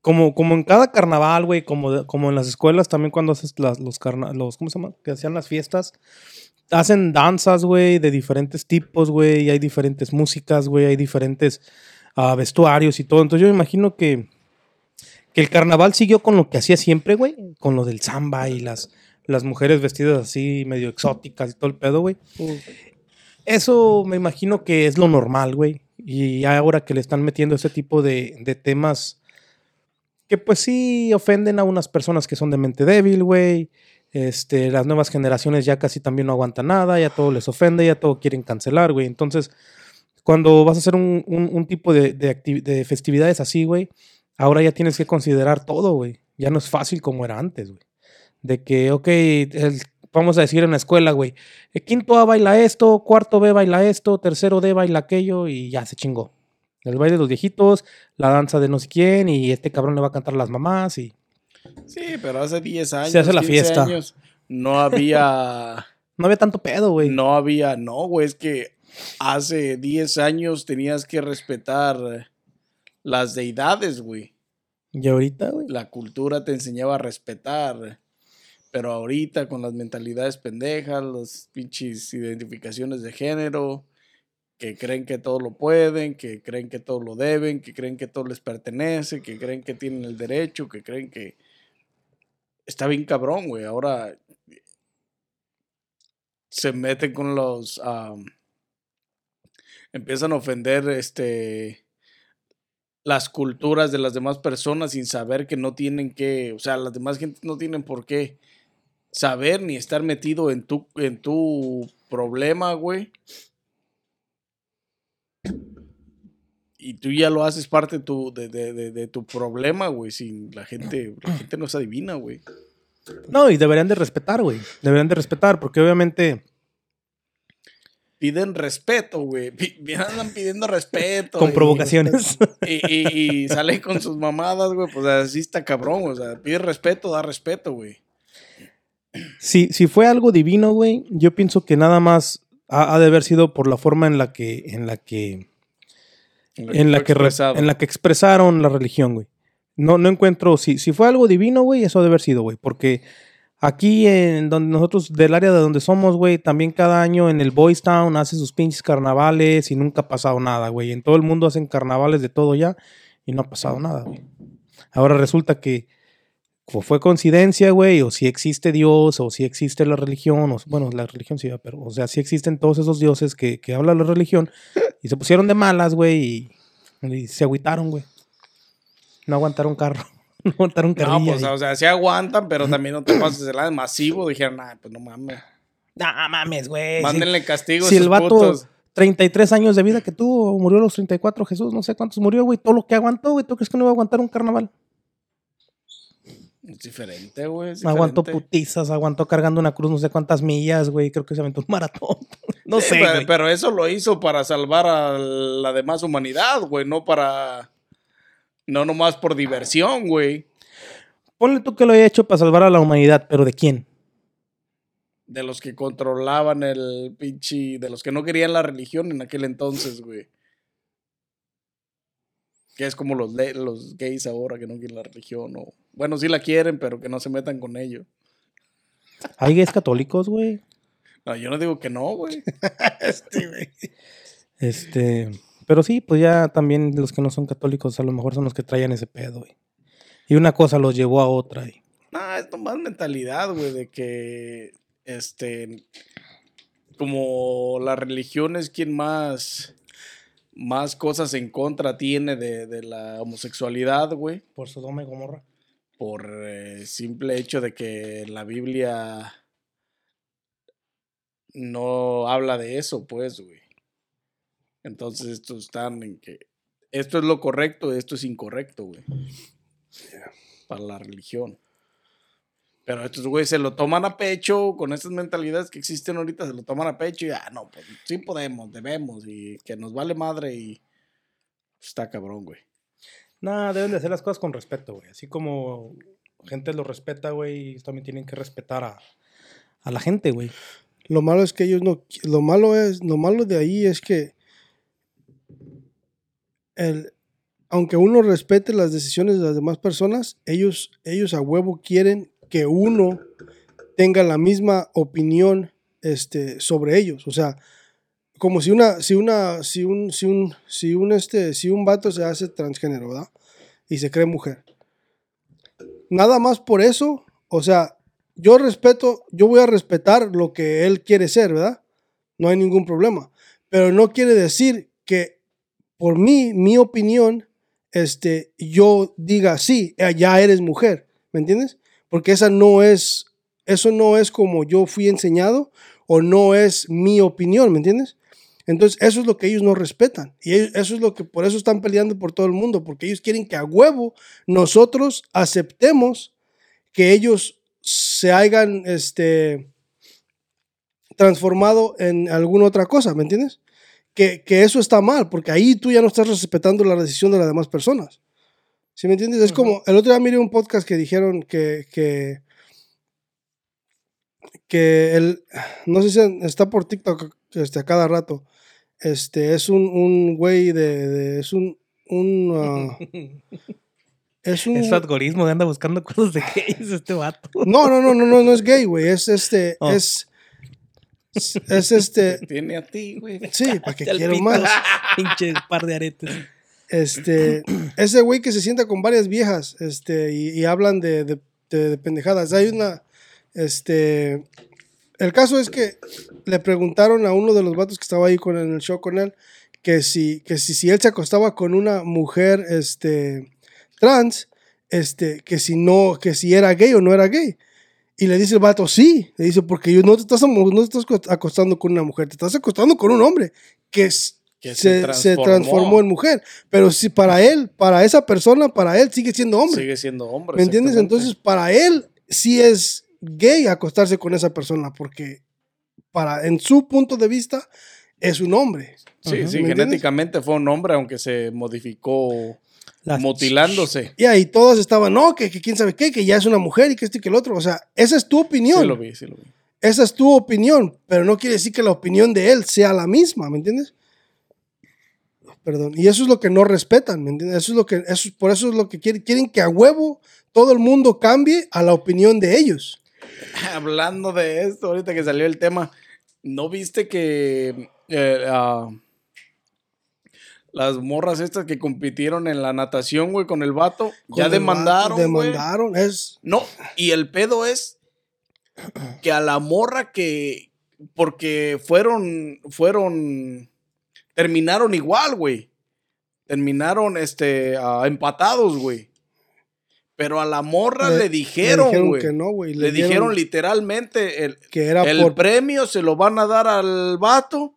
[0.00, 3.80] como, como en cada carnaval, güey, como, como en las escuelas también cuando haces las,
[3.80, 4.94] los carnavales, los, ¿cómo se llama?
[5.04, 5.92] Que hacían las fiestas.
[6.70, 11.60] Hacen danzas, güey, de diferentes tipos, güey, hay diferentes músicas, güey, hay diferentes
[12.16, 13.22] ah, vestuarios y todo.
[13.22, 14.28] Entonces yo me imagino que,
[15.32, 18.60] que el carnaval siguió con lo que hacía siempre, güey, con lo del samba y
[18.60, 18.90] las,
[19.26, 22.16] las mujeres vestidas así medio exóticas y todo el pedo, güey.
[23.44, 25.82] Eso me imagino que es lo normal, güey.
[25.98, 29.20] Y ahora que le están metiendo ese tipo de, de temas
[30.28, 33.70] que pues sí ofenden a unas personas que son de mente débil, güey.
[34.16, 38.00] Este, las nuevas generaciones ya casi también no aguantan nada, ya todo les ofende, ya
[38.00, 39.06] todo quieren cancelar, güey.
[39.06, 39.50] Entonces,
[40.22, 43.90] cuando vas a hacer un, tipo de, festividades así, güey,
[44.38, 46.20] ahora ya tienes que considerar todo, güey.
[46.38, 47.82] Ya no es fácil como era antes, güey.
[48.40, 49.06] De que, ok,
[50.14, 51.34] vamos a decir en la escuela, güey,
[51.74, 55.84] el quinto A baila esto, cuarto B baila esto, tercero D baila aquello y ya
[55.84, 56.32] se chingó.
[56.84, 57.84] El baile de los viejitos,
[58.16, 60.48] la danza de no sé quién y este cabrón le va a cantar a las
[60.48, 61.12] mamás y
[61.84, 63.12] Sí, pero hace 10 años.
[63.12, 63.84] Se hace la 15 fiesta.
[63.84, 64.14] años,
[64.48, 65.86] no había.
[66.16, 67.10] no había tanto pedo, güey.
[67.10, 67.76] no había.
[67.76, 68.76] No, güey, es que
[69.18, 72.30] hace 10 años tenías que respetar
[73.02, 74.34] las deidades, güey.
[74.92, 75.66] Y ahorita, güey.
[75.68, 78.00] La cultura te enseñaba a respetar.
[78.70, 83.86] Pero ahorita con las mentalidades pendejas, las pinches identificaciones de género,
[84.58, 88.06] que creen que todo lo pueden, que creen que todo lo deben, que creen que
[88.06, 91.36] todo les pertenece, que creen que tienen el derecho, que creen que
[92.66, 93.64] está bien cabrón, güey.
[93.64, 94.18] Ahora
[96.48, 97.80] se meten con los
[99.92, 101.86] empiezan a ofender este
[103.04, 106.92] las culturas de las demás personas sin saber que no tienen que, o sea, las
[106.92, 108.38] demás gente no tienen por qué
[109.12, 113.12] saber ni estar metido en tu en tu problema, güey.
[116.88, 120.10] Y tú ya lo haces parte de tu, de, de- de- de tu problema, güey.
[120.10, 122.40] Sin la gente, la gente no se adivina, güey.
[123.28, 124.60] No, y deberían de respetar, güey.
[124.82, 126.44] Deberían de respetar, porque obviamente
[128.18, 129.52] Piden respeto, güey.
[130.08, 131.38] Andan pidiendo respeto.
[131.38, 132.38] con y- provocaciones.
[132.66, 134.88] Y, y, y salen con sus mamadas, güey.
[134.92, 137.98] Pues así está cabrón, o sea, pide respeto, da respeto, güey.
[139.38, 143.22] si, si fue algo divino, güey, yo pienso que nada más ha, ha de haber
[143.22, 145.50] sido por la forma en la que, en la que,
[146.56, 147.56] en la que, re- expresado.
[147.56, 149.26] en la que expresaron la religión, güey.
[149.76, 153.02] No, no encuentro, si, si fue algo divino, güey, eso debe haber sido, güey, porque
[153.58, 157.50] aquí en donde nosotros, del área de donde somos, güey, también cada año en el
[157.50, 160.92] Boys Town hace sus pinches carnavales y nunca ha pasado nada, güey.
[160.92, 162.76] En todo el mundo hacen carnavales de todo ya
[163.26, 164.22] y no ha pasado nada, güey.
[164.92, 165.88] Ahora resulta que
[166.72, 170.90] o fue coincidencia, güey, o si existe Dios, o si existe la religión, o bueno,
[170.92, 174.02] la religión sí, pero, o sea, si existen todos esos dioses que, que habla la
[174.04, 174.50] religión,
[175.06, 176.50] y se pusieron de malas, güey,
[177.02, 178.04] y, y se agüitaron, güey.
[179.26, 180.04] No aguantaron carro,
[180.44, 181.32] no aguantaron No, carrilla.
[181.32, 184.28] pues, y- o sea, sí aguantan, pero también no te pases de la de masivo.
[184.28, 185.38] Dijeron, nah, pues no mames.
[185.94, 187.02] No mames, güey.
[187.02, 188.66] Mándenle castigo a si el vato, putos.
[188.92, 192.44] 33 años de vida que tuvo, murió a los 34, Jesús, no sé cuántos murió,
[192.44, 192.58] güey.
[192.58, 193.44] Todo lo que aguantó, güey.
[193.44, 194.70] ¿Tú crees que no iba a aguantar un carnaval?
[196.66, 197.74] Es diferente, güey.
[197.74, 198.32] diferente.
[198.32, 201.10] putizas, aguantó cargando una cruz no sé cuántas millas, güey.
[201.10, 202.16] Creo que se aventó un maratón.
[202.64, 203.26] no Sí, sé, pero, güey.
[203.26, 207.70] pero eso lo hizo para salvar a la demás humanidad, güey, no para.
[208.66, 210.46] No nomás por diversión, güey.
[211.38, 213.86] Ponle tú que lo haya hecho para salvar a la humanidad, pero ¿de quién?
[215.26, 217.78] De los que controlaban el pinche.
[217.78, 220.28] De los que no querían la religión en aquel entonces, güey.
[222.76, 225.56] Que es como los, los gays ahora que no quieren la religión.
[225.56, 228.04] O, bueno, sí la quieren, pero que no se metan con ello.
[229.38, 230.60] Hay gays católicos, güey.
[231.24, 232.42] No, yo no digo que no, güey.
[233.00, 233.70] Este, güey.
[234.58, 235.30] Este,
[235.66, 238.54] pero sí, pues ya también los que no son católicos a lo mejor son los
[238.54, 239.56] que traían ese pedo, güey.
[240.28, 241.68] Y una cosa los llevó a otra.
[241.68, 244.74] Y, No, es nomás mentalidad, güey, de que,
[245.04, 245.84] este,
[246.96, 249.74] como la religión es quien más,
[250.56, 255.44] más cosas en contra tiene de, de la homosexualidad, güey, por Sodoma y Gomorra.
[255.98, 259.34] por eh, simple hecho de que la Biblia
[261.52, 263.60] no habla de eso, pues, güey.
[264.82, 266.48] Entonces estos están en que
[266.90, 269.04] esto es lo correcto, esto es incorrecto, güey.
[270.68, 271.58] Para la religión.
[272.86, 276.54] Pero estos güeyes se lo toman a pecho con estas mentalidades que existen ahorita, se
[276.54, 280.14] lo toman a pecho y ah, no, pues sí podemos, debemos y que nos vale
[280.14, 280.80] madre y
[281.82, 282.60] está cabrón, güey.
[283.40, 285.08] Nada, deben de hacer las cosas con respeto, güey.
[285.08, 285.96] Así como
[286.44, 288.98] gente lo respeta, güey, ellos también tienen que respetar a,
[289.82, 290.52] a la gente, güey.
[291.08, 292.04] Lo malo es que ellos no.
[292.22, 293.02] Lo malo es.
[293.02, 294.34] Lo malo de ahí es que.
[296.76, 297.12] El,
[297.68, 302.66] aunque uno respete las decisiones de las demás personas, ellos, ellos a huevo quieren que
[302.66, 303.20] uno
[303.96, 305.72] tenga la misma opinión
[306.02, 307.26] este, sobre ellos.
[307.26, 307.56] O sea,
[308.38, 312.12] como si una, si una, si un, si un, si un, este, si un vato
[312.12, 313.28] se hace transgénero, ¿verdad?
[313.88, 314.64] Y se cree mujer.
[316.10, 317.96] Nada más por eso, o sea,
[318.34, 321.82] yo respeto, yo voy a respetar lo que él quiere ser, ¿verdad?
[322.38, 323.30] No hay ningún problema.
[323.68, 325.40] Pero no quiere decir que
[325.96, 327.48] por mí, mi opinión,
[327.92, 331.78] este, yo diga, sí, ya eres mujer, ¿me entiendes?
[332.08, 333.26] Porque esa no es,
[333.66, 335.72] eso no es como yo fui enseñado
[336.06, 338.16] o no es mi opinión, ¿me entiendes?
[338.66, 340.34] Entonces, eso es lo que ellos no respetan.
[340.42, 343.20] Y eso es lo que por eso están peleando por todo el mundo, porque ellos
[343.20, 344.14] quieren que a huevo
[344.46, 346.34] nosotros aceptemos
[346.92, 349.70] que ellos se hayan este,
[351.16, 353.60] transformado en alguna otra cosa, ¿me entiendes?
[354.14, 357.46] Que, eso está mal, porque ahí tú ya no estás respetando la decisión de las
[357.46, 358.20] demás personas.
[358.96, 359.42] ¿Sí me entiendes?
[359.42, 362.40] Es como, el otro día miré un podcast que dijeron que, que,
[364.68, 365.44] que el,
[365.84, 368.46] no sé si está por TikTok este, a cada rato,
[368.98, 372.96] este, es un, un güey de, es un, un uh,
[374.42, 374.78] es un...
[374.78, 377.50] Es algoritmo anda buscando cosas de gays este vato.
[377.66, 379.90] No, no, no, no, no, no es gay, güey, es este, oh.
[379.90, 380.26] es...
[381.34, 382.38] Es este.
[382.46, 383.38] Tiene a ti, güey.
[383.52, 384.62] Sí, para que quiero más.
[385.16, 386.30] Pinche par de aretes.
[386.88, 387.62] Este,
[387.96, 391.38] ese güey que se sienta con varias viejas, este, y, hablan de, de,
[391.70, 392.52] de, pendejadas.
[392.52, 393.02] Hay una,
[393.54, 394.44] este,
[395.18, 395.98] el caso es que
[396.44, 399.18] le preguntaron a uno de los vatos que estaba ahí con, en el show con
[399.18, 399.34] él
[399.86, 403.52] que si, que si, si él se acostaba con una mujer este,
[404.00, 404.48] trans,
[404.90, 407.56] este, que si no, que si era gay o no era gay.
[408.16, 409.32] Y le dice el vato, sí.
[409.36, 412.56] Le dice, porque yo no te estás, no estás acostando con una mujer, te estás
[412.56, 413.52] acostando con un hombre
[413.92, 414.08] que,
[414.60, 416.00] se, se, transformó.
[416.00, 416.42] en mujer.
[416.70, 419.82] Pero si para él, para esa persona, para él sigue siendo hombre.
[419.82, 420.56] Sigue siendo hombre.
[420.56, 420.96] ¿Me entiendes?
[420.96, 425.42] Entonces, para él sí es gay acostarse con esa persona porque
[426.12, 427.68] para en su punto de vista
[428.20, 428.96] es un hombre.
[429.20, 432.58] Sí, sí, genéticamente fue un hombre aunque se modificó
[433.18, 434.12] mutilándose.
[434.16, 436.96] Y ahí todos estaban, no, que, quién sabe qué, que ya es una mujer y
[436.96, 437.56] que esto y que el otro.
[437.56, 438.80] O sea, esa es tu opinión.
[438.80, 439.42] Sí lo vi, sí lo vi.
[439.80, 443.06] Esa es tu opinión, pero no quiere decir que la opinión de él sea la
[443.06, 443.94] misma, ¿me entiendes?
[445.66, 445.94] Perdón.
[445.96, 447.58] Y eso es lo que no respetan, ¿me entiendes?
[447.58, 450.20] Eso es lo que, eso, por eso es lo que quieren, quieren que a huevo
[450.52, 453.02] todo el mundo cambie a la opinión de ellos.
[453.74, 455.90] hablando de esto, ahorita que salió el tema,
[456.44, 458.90] ¿no viste que eh, ah,
[460.70, 465.96] las morras estas que compitieron en la natación, güey, con el vato, ya demandaron, Demandaron,
[465.96, 466.38] es...
[466.42, 466.62] No,
[466.94, 467.98] y el pedo es
[469.20, 470.70] que a la morra que...
[471.16, 473.68] Porque fueron, fueron,
[474.36, 475.70] terminaron igual, güey.
[476.46, 479.10] Terminaron, este, ah, empatados, güey.
[480.14, 482.22] Pero a la morra le, dijeron, güey.
[482.32, 487.18] No, le, dijeron literalmente el, que era el premio se lo van a dar al
[487.18, 487.76] vato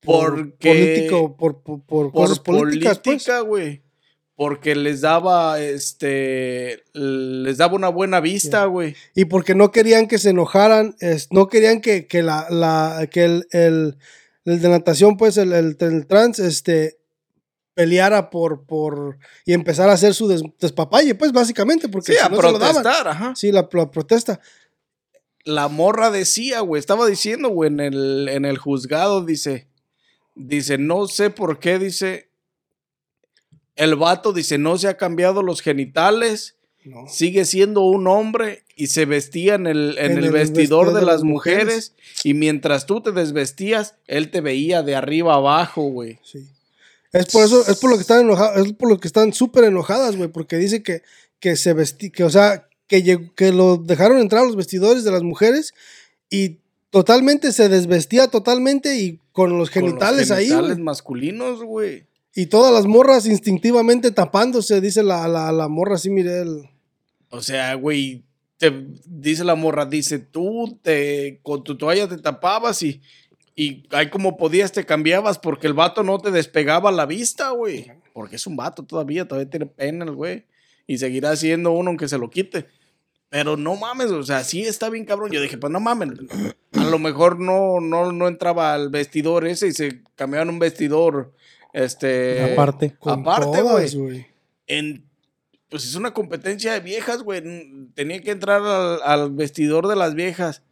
[0.00, 3.24] porque político, por, por, cosas políticas, pues.
[3.24, 3.82] política, güey.
[4.36, 8.96] Porque les daba, este, les daba una buena vista, güey.
[9.14, 10.96] Y porque no querían que se enojaran,
[11.30, 13.96] no querían que, que la, la, que el, el,
[14.44, 16.98] el de natación, pues, el, el, el trans, este,
[17.74, 20.28] peleara por, por, y empezar a hacer su
[20.58, 23.34] despapalle, pues básicamente, porque sí, a protestar, ajá.
[23.34, 24.40] Sí, la, protesta.
[25.44, 29.68] La morra decía, güey, estaba diciendo, güey, en el, en el juzgado, dice,
[30.34, 32.30] dice, no sé por qué, dice,
[33.76, 36.56] el vato dice, no se ha cambiado los genitales,
[37.08, 41.94] sigue siendo un hombre y se vestía en el, en, el, vestidor, de, las mujeres,
[42.24, 46.18] y mientras tú te desvestías, él te veía de arriba abajo, güey.
[46.22, 46.46] Sí.
[47.12, 49.64] Es por eso, es por lo que están enojadas, es por lo que están súper
[49.64, 51.02] enojadas, güey, porque dice que,
[51.38, 55.12] que se vestí, que, o sea, que, que lo dejaron entrar a los vestidores de
[55.12, 55.74] las mujeres
[56.28, 56.58] y
[56.90, 60.48] totalmente se desvestía totalmente y con los genitales, ahí.
[60.48, 62.06] Genitales masculinos, güey.
[62.34, 66.68] Y todas las morras instintivamente tapándose, dice la, la, la morra así, mire él.
[67.34, 68.24] O sea, güey,
[68.56, 68.72] te
[69.06, 73.00] dice la morra, dice, tú te con tu toalla te tapabas y
[73.56, 77.90] y ahí como podías te cambiabas porque el vato no te despegaba la vista, güey.
[78.12, 80.46] Porque es un vato todavía, todavía tiene pena el güey.
[80.86, 82.66] Y seguirá siendo uno aunque se lo quite.
[83.28, 85.30] Pero no mames, o sea, sí está bien cabrón.
[85.30, 86.10] Yo dije, pues no mames.
[86.72, 91.32] A lo mejor no, no, no entraba al vestidor ese y se cambiaban un vestidor.
[91.72, 92.52] Este.
[92.52, 92.96] Aparte.
[93.02, 94.26] Aparte, güey.
[94.66, 95.04] En.
[95.74, 97.42] Pues es una competencia de viejas, güey.
[97.94, 100.62] Tenía que entrar al, al vestidor de las viejas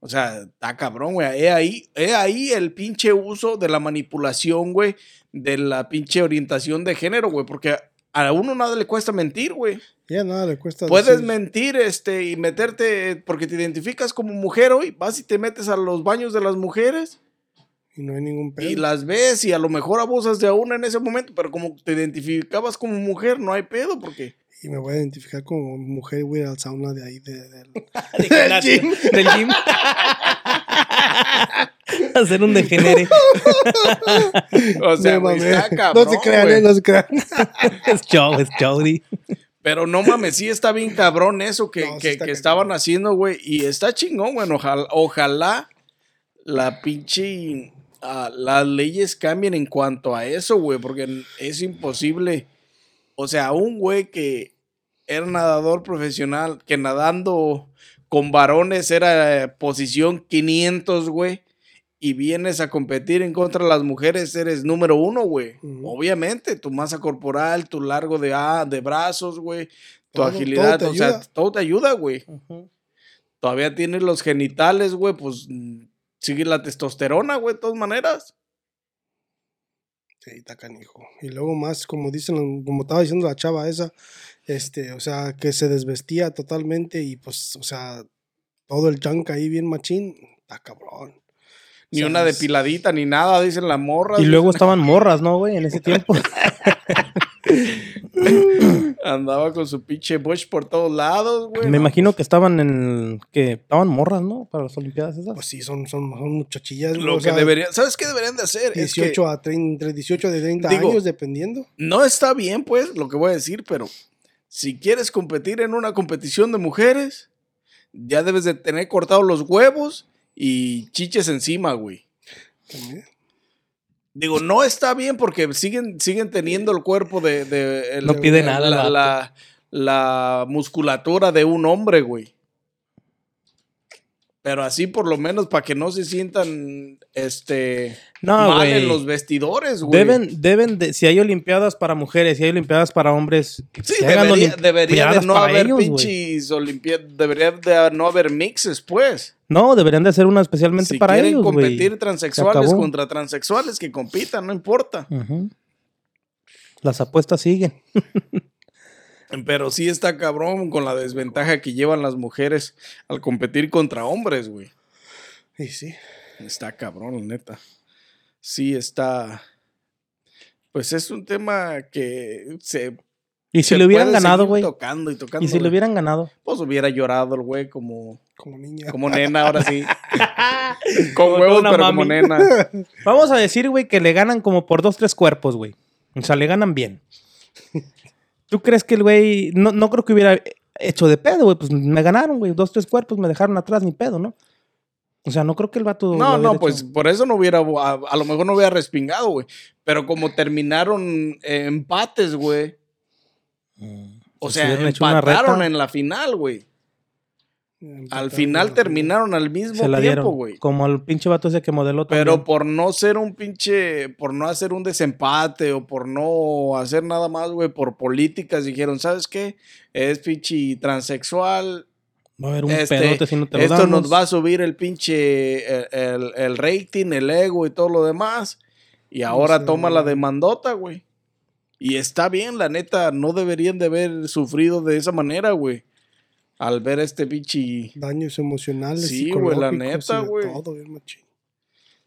[0.00, 1.26] O sea, está cabrón, güey.
[1.42, 4.96] He ahí, he ahí el pinche uso de la manipulación, güey,
[5.32, 7.76] de la pinche orientación de género, güey, porque
[8.14, 9.78] a uno nada le cuesta mentir, güey.
[10.08, 10.86] Ya nada le cuesta.
[10.86, 15.36] Puedes decir- mentir este, y meterte, porque te identificas como mujer hoy, vas y te
[15.36, 17.20] metes a los baños de las mujeres
[17.94, 18.70] Y no hay ningún pedo.
[18.70, 21.76] y las ves y a lo mejor abusas de una en ese momento, pero como
[21.84, 24.34] te identificabas como mujer, no hay pedo, porque...
[24.66, 27.20] Y me voy a identificar como mujer y voy a ir al sauna de ahí.
[27.20, 27.72] De, del-
[28.18, 28.92] Del gym.
[29.12, 29.48] Del gym.
[32.16, 33.06] Hacer un degenere.
[34.82, 37.06] O sea, está cabrón, no se crean, eh, no se crean.
[37.86, 38.48] Es show, es
[38.82, 39.02] di.
[39.62, 42.36] Pero no mames, sí está bien cabrón eso que, No, que- está que cabrón.
[42.36, 43.38] estaban haciendo, güey.
[43.42, 44.50] Y está chingón, güey.
[44.50, 45.68] Ojalá, ojalá
[46.44, 47.72] la pinche.
[48.02, 50.80] ah, las leyes cambien en cuanto a eso, güey.
[50.80, 52.46] Porque es imposible.
[53.14, 54.55] O sea, un güey que
[55.06, 57.68] era nadador profesional, que nadando
[58.08, 61.42] con varones era eh, posición 500, güey.
[61.98, 65.54] Y vienes a competir en contra de las mujeres, eres número uno, güey.
[65.82, 69.66] Obviamente, tu masa corporal, tu largo de, ah, de brazos, güey.
[69.66, 69.72] Tu
[70.22, 71.22] Todo- agilidad, todo o sea, ayuda.
[71.32, 72.24] todo te ayuda, güey.
[73.40, 75.84] Todavía tienes los genitales, güey, pues mm,
[76.20, 78.34] sigue la testosterona, güey, de todas maneras.
[80.20, 81.02] Sí, está canijo.
[81.22, 83.92] Y luego más, como dicen, como estaba diciendo la chava esa,
[84.46, 88.02] este, o sea, que se desvestía totalmente y pues, o sea,
[88.68, 91.14] todo el junk ahí bien machín, está cabrón.
[91.90, 94.20] Ni O sea, una es- depiladita, ni nada, dicen la morra.
[94.20, 95.56] Y luego estaban morras, ¿no, güey?
[95.56, 96.14] En ese tiempo.
[99.04, 101.64] Andaba con su pinche bush por todos lados, güey.
[101.66, 103.20] Me no, imagino que estaban en.
[103.32, 104.48] que estaban morras, ¿no?
[104.50, 105.34] Para las Olimpiadas esas.
[105.34, 106.92] Pues sí, son, son, son muchachillas.
[106.94, 108.72] pues, Lo o que sea, deberían, ¿sabes qué deberían de hacer?
[108.74, 111.66] Es que 18 a 30, entre 18 de 30 Digo, años, dependiendo.
[111.76, 113.88] no está bien, pues, lo que voy a decir, pero
[114.48, 117.30] si quieres competir en una competición de mujeres,
[117.92, 122.06] ya debes de tener cortados los huevos y chiches encima, güey.
[122.70, 123.04] También.
[124.14, 128.00] Digo, no está bien porque siguen, siguen teniendo el cuerpo de...
[128.02, 129.34] No pide nada la,
[129.70, 132.35] la musculatura de un hombre, güey.
[134.46, 139.04] Pero así por lo menos para que no se sientan este No, mal en los
[139.04, 139.98] vestidores, güey.
[139.98, 144.28] Deben, deben de, si hay olimpiadas para mujeres, si hay olimpiadas para hombres, Sí, hagan
[144.28, 145.88] debería, debería de no haber ellos, güey.
[145.88, 149.36] pinches olimpiadas, debería de no haber mixes, pues.
[149.48, 153.90] No, deberían de hacer una especialmente Si para quieren ellos, competir transexuales contra transexuales, que
[153.90, 155.08] compitan, no importa.
[156.82, 157.82] Las apuestas siguen.
[159.44, 162.74] Pero sí está cabrón con la desventaja que llevan las mujeres
[163.08, 164.70] al competir contra hombres, güey.
[165.58, 165.94] Y sí.
[166.38, 167.58] Está cabrón, neta.
[168.40, 169.42] Sí está.
[170.72, 172.96] Pues es un tema que se.
[173.52, 174.62] Y si se le hubieran ganado, güey.
[174.62, 175.44] Tocando y tocando.
[175.44, 176.30] Y si le hubieran ganado.
[176.44, 178.90] Pues hubiera llorado el güey como, Como niña.
[178.90, 179.82] como nena, ahora sí.
[181.14, 182.38] con Como huevos, pero como nena.
[183.04, 185.74] Vamos a decir, güey, que le ganan como por dos, tres cuerpos, güey.
[186.14, 187.00] O sea, le ganan bien.
[188.48, 189.50] ¿Tú crees que el güey...
[189.54, 190.40] No, no creo que hubiera
[190.78, 191.56] hecho de pedo, güey.
[191.56, 192.52] Pues me ganaron, güey.
[192.52, 194.34] Dos, tres cuerpos me dejaron atrás, ni pedo, ¿no?
[195.24, 196.14] O sea, no creo que el vato...
[196.14, 196.92] No, no, pues hecho.
[196.92, 197.58] por eso no hubiera.
[197.58, 199.46] A, a lo mejor no hubiera respingado, güey.
[199.82, 201.02] Pero como terminaron
[201.42, 202.76] eh, empates, güey.
[203.78, 206.66] O Pues sea, una empataron en la final, güey.
[208.10, 210.56] Al final terminaron al mismo Se la tiempo, güey.
[210.56, 214.46] Como el pinche vato ese que modeló Pero por no ser un pinche, por no
[214.48, 219.56] hacer un desempate o por no hacer nada más, güey, por políticas, dijeron, ¿sabes qué?
[219.92, 221.86] Es pinche transexual.
[222.42, 224.02] Va a haber un este, pedote si no te lo Esto damos.
[224.02, 228.04] nos va a subir el pinche, el, el- el rating, el ego y todo lo
[228.04, 228.58] demás.
[229.10, 231.04] Y ahora sé, toma la demandota, güey.
[231.78, 235.84] Y está bien, la neta, no deberían de haber sufrido de esa manera, güey.
[236.58, 237.92] Al ver este pinche...
[237.96, 239.08] Daños emocionales.
[239.08, 240.46] Sí, güey, la neta, de güey.
[240.52, 241.22] Todo, bien machín.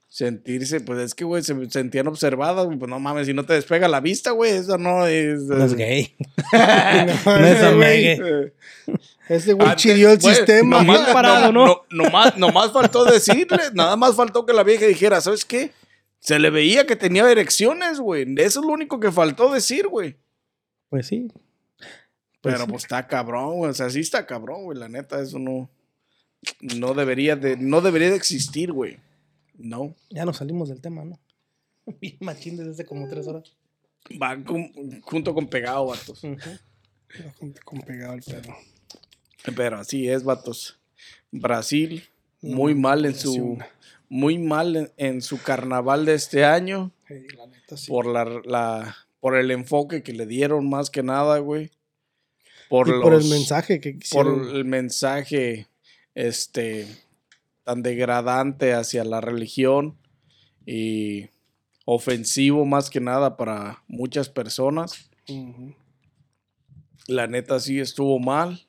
[0.07, 3.53] sentirse, pues es que, güey, se sentían observadas, güey, pues no mames, si no te
[3.53, 5.41] despega la vista, güey, eso no es...
[5.43, 6.15] No es gay.
[6.51, 8.19] no No es.
[8.19, 8.53] Eh,
[9.29, 10.79] Ese güey antes, chirió el sistema.
[10.79, 11.81] Nomás, Bien parado, no- ¿no?
[11.91, 15.71] no- nomás, nomás faltó decirle, nada más faltó que la vieja dijera, ¿sabes qué?
[16.19, 18.25] Se le veía que tenía erecciones, güey.
[18.37, 20.17] Eso es lo único que faltó decir, güey.
[20.89, 21.27] Pues sí.
[22.41, 23.71] Pues Pero pues está cabrón, güey.
[23.71, 24.77] O sea, sí está cabrón, güey.
[24.77, 25.69] La neta, eso no...
[26.61, 28.97] No debería de, no debería de existir, güey.
[29.57, 29.93] No.
[30.09, 31.19] Ya nos salimos del tema, ¿no?
[31.99, 33.53] Bien machín desde hace como tres horas.
[34.21, 34.71] Va con-
[35.01, 36.21] junto con pegado, vatos.
[36.21, 38.55] Gente con pegado el pedo.
[39.55, 40.79] Pero así es, vatos.
[41.31, 42.03] Brasil,
[42.41, 43.57] muy mal en su...
[44.07, 46.91] Muy mal en, en su carnaval de este año.
[47.07, 47.87] Sí, la neta, sí.
[47.87, 48.95] Por la, la...
[49.19, 51.69] Por el enfoque que le dieron más que nada, güey.
[52.69, 55.67] Por, y por el mensaje que Por el mensaje,
[56.15, 56.87] este...
[57.63, 59.97] tan degradante hacia la religión
[60.65, 61.29] y
[61.85, 65.09] ofensivo más que nada para muchas personas.
[67.07, 68.67] La neta sí estuvo mal.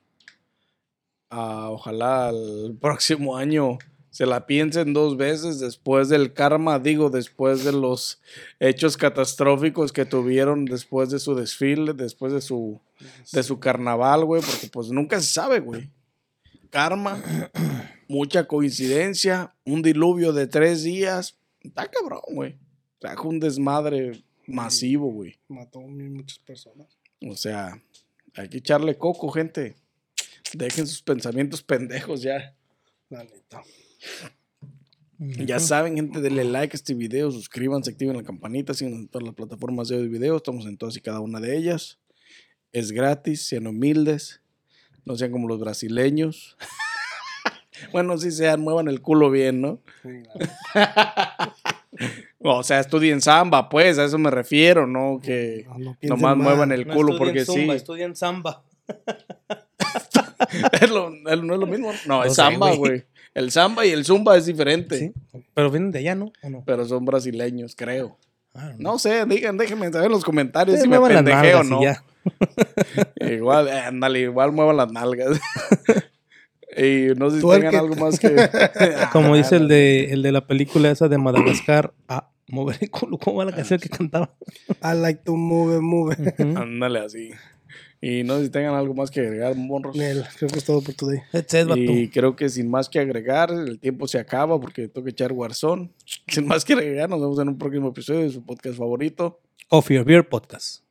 [1.28, 3.78] Ah, ojalá el próximo año
[4.10, 8.20] se la piensen dos veces después del karma, digo, después de los
[8.58, 12.80] hechos catastróficos que tuvieron después de su desfile, después de su,
[13.32, 15.88] de su carnaval, güey, porque pues nunca se sabe, güey.
[16.70, 17.22] Karma,
[18.08, 21.36] mucha coincidencia, un diluvio de tres días.
[21.60, 22.56] Está cabrón, güey.
[22.98, 25.38] Trajo un desmadre masivo, güey.
[25.48, 26.98] Mató a muchas personas.
[27.28, 27.80] O sea,
[28.34, 29.76] hay que echarle coco, gente.
[30.52, 32.54] Dejen sus pensamientos pendejos ya.
[33.08, 33.62] La neta.
[35.18, 39.26] Ya saben, gente, denle like a este video, suscríbanse, activen la campanita, sigan en todas
[39.26, 41.98] las plataformas de audio y video, estamos en todas y cada una de ellas.
[42.72, 44.40] Es gratis, sean humildes,
[45.04, 46.56] no sean como los brasileños.
[47.92, 49.82] bueno, sí sean, muevan el culo bien, ¿no?
[50.02, 50.08] Sí,
[50.74, 51.54] la-
[52.42, 55.20] O sea, estudien samba, pues, a eso me refiero, ¿no?
[55.22, 56.38] Que no, no nomás mal.
[56.38, 57.52] muevan el No culo porque sí.
[57.52, 58.64] zumba, Estudien samba.
[60.80, 61.92] Es lo- es- no es lo mismo.
[62.06, 63.04] No, No es samba, güey.
[63.40, 64.98] El samba y el zumba es diferente.
[65.32, 65.42] Sí.
[65.54, 66.32] Pero vienen de allá, ¿no?
[66.42, 66.62] ¿O no?
[66.64, 68.18] Pero son brasileños, creo.
[68.54, 71.82] Ah, No sé, digan, déjenme saber en los comentarios Sí, si me pendejeo o no.
[71.82, 72.02] ya.
[73.20, 75.40] Igual, eh, ándale, igual muevan las nalgas.
[76.76, 78.34] y no sé si tengan algo más que.
[79.12, 83.18] Como dice el de, el de la película esa de Madagascar, a mover el culo.
[83.18, 84.34] ¿Cómo va la canción que cantaba?
[84.82, 86.16] I like to move, move.
[86.38, 87.30] Ándale así.
[88.02, 89.94] Y no sé si tengan algo más que agregar, monros.
[89.94, 91.20] Nel, creo que es todo por today.
[91.76, 95.32] Y creo que sin más que agregar, el tiempo se acaba porque tengo que echar
[95.32, 95.90] Warzone.
[96.28, 99.40] Sin más que agregar, nos vemos en un próximo episodio de su podcast favorito.
[99.68, 100.82] Coffee or Beer Podcast.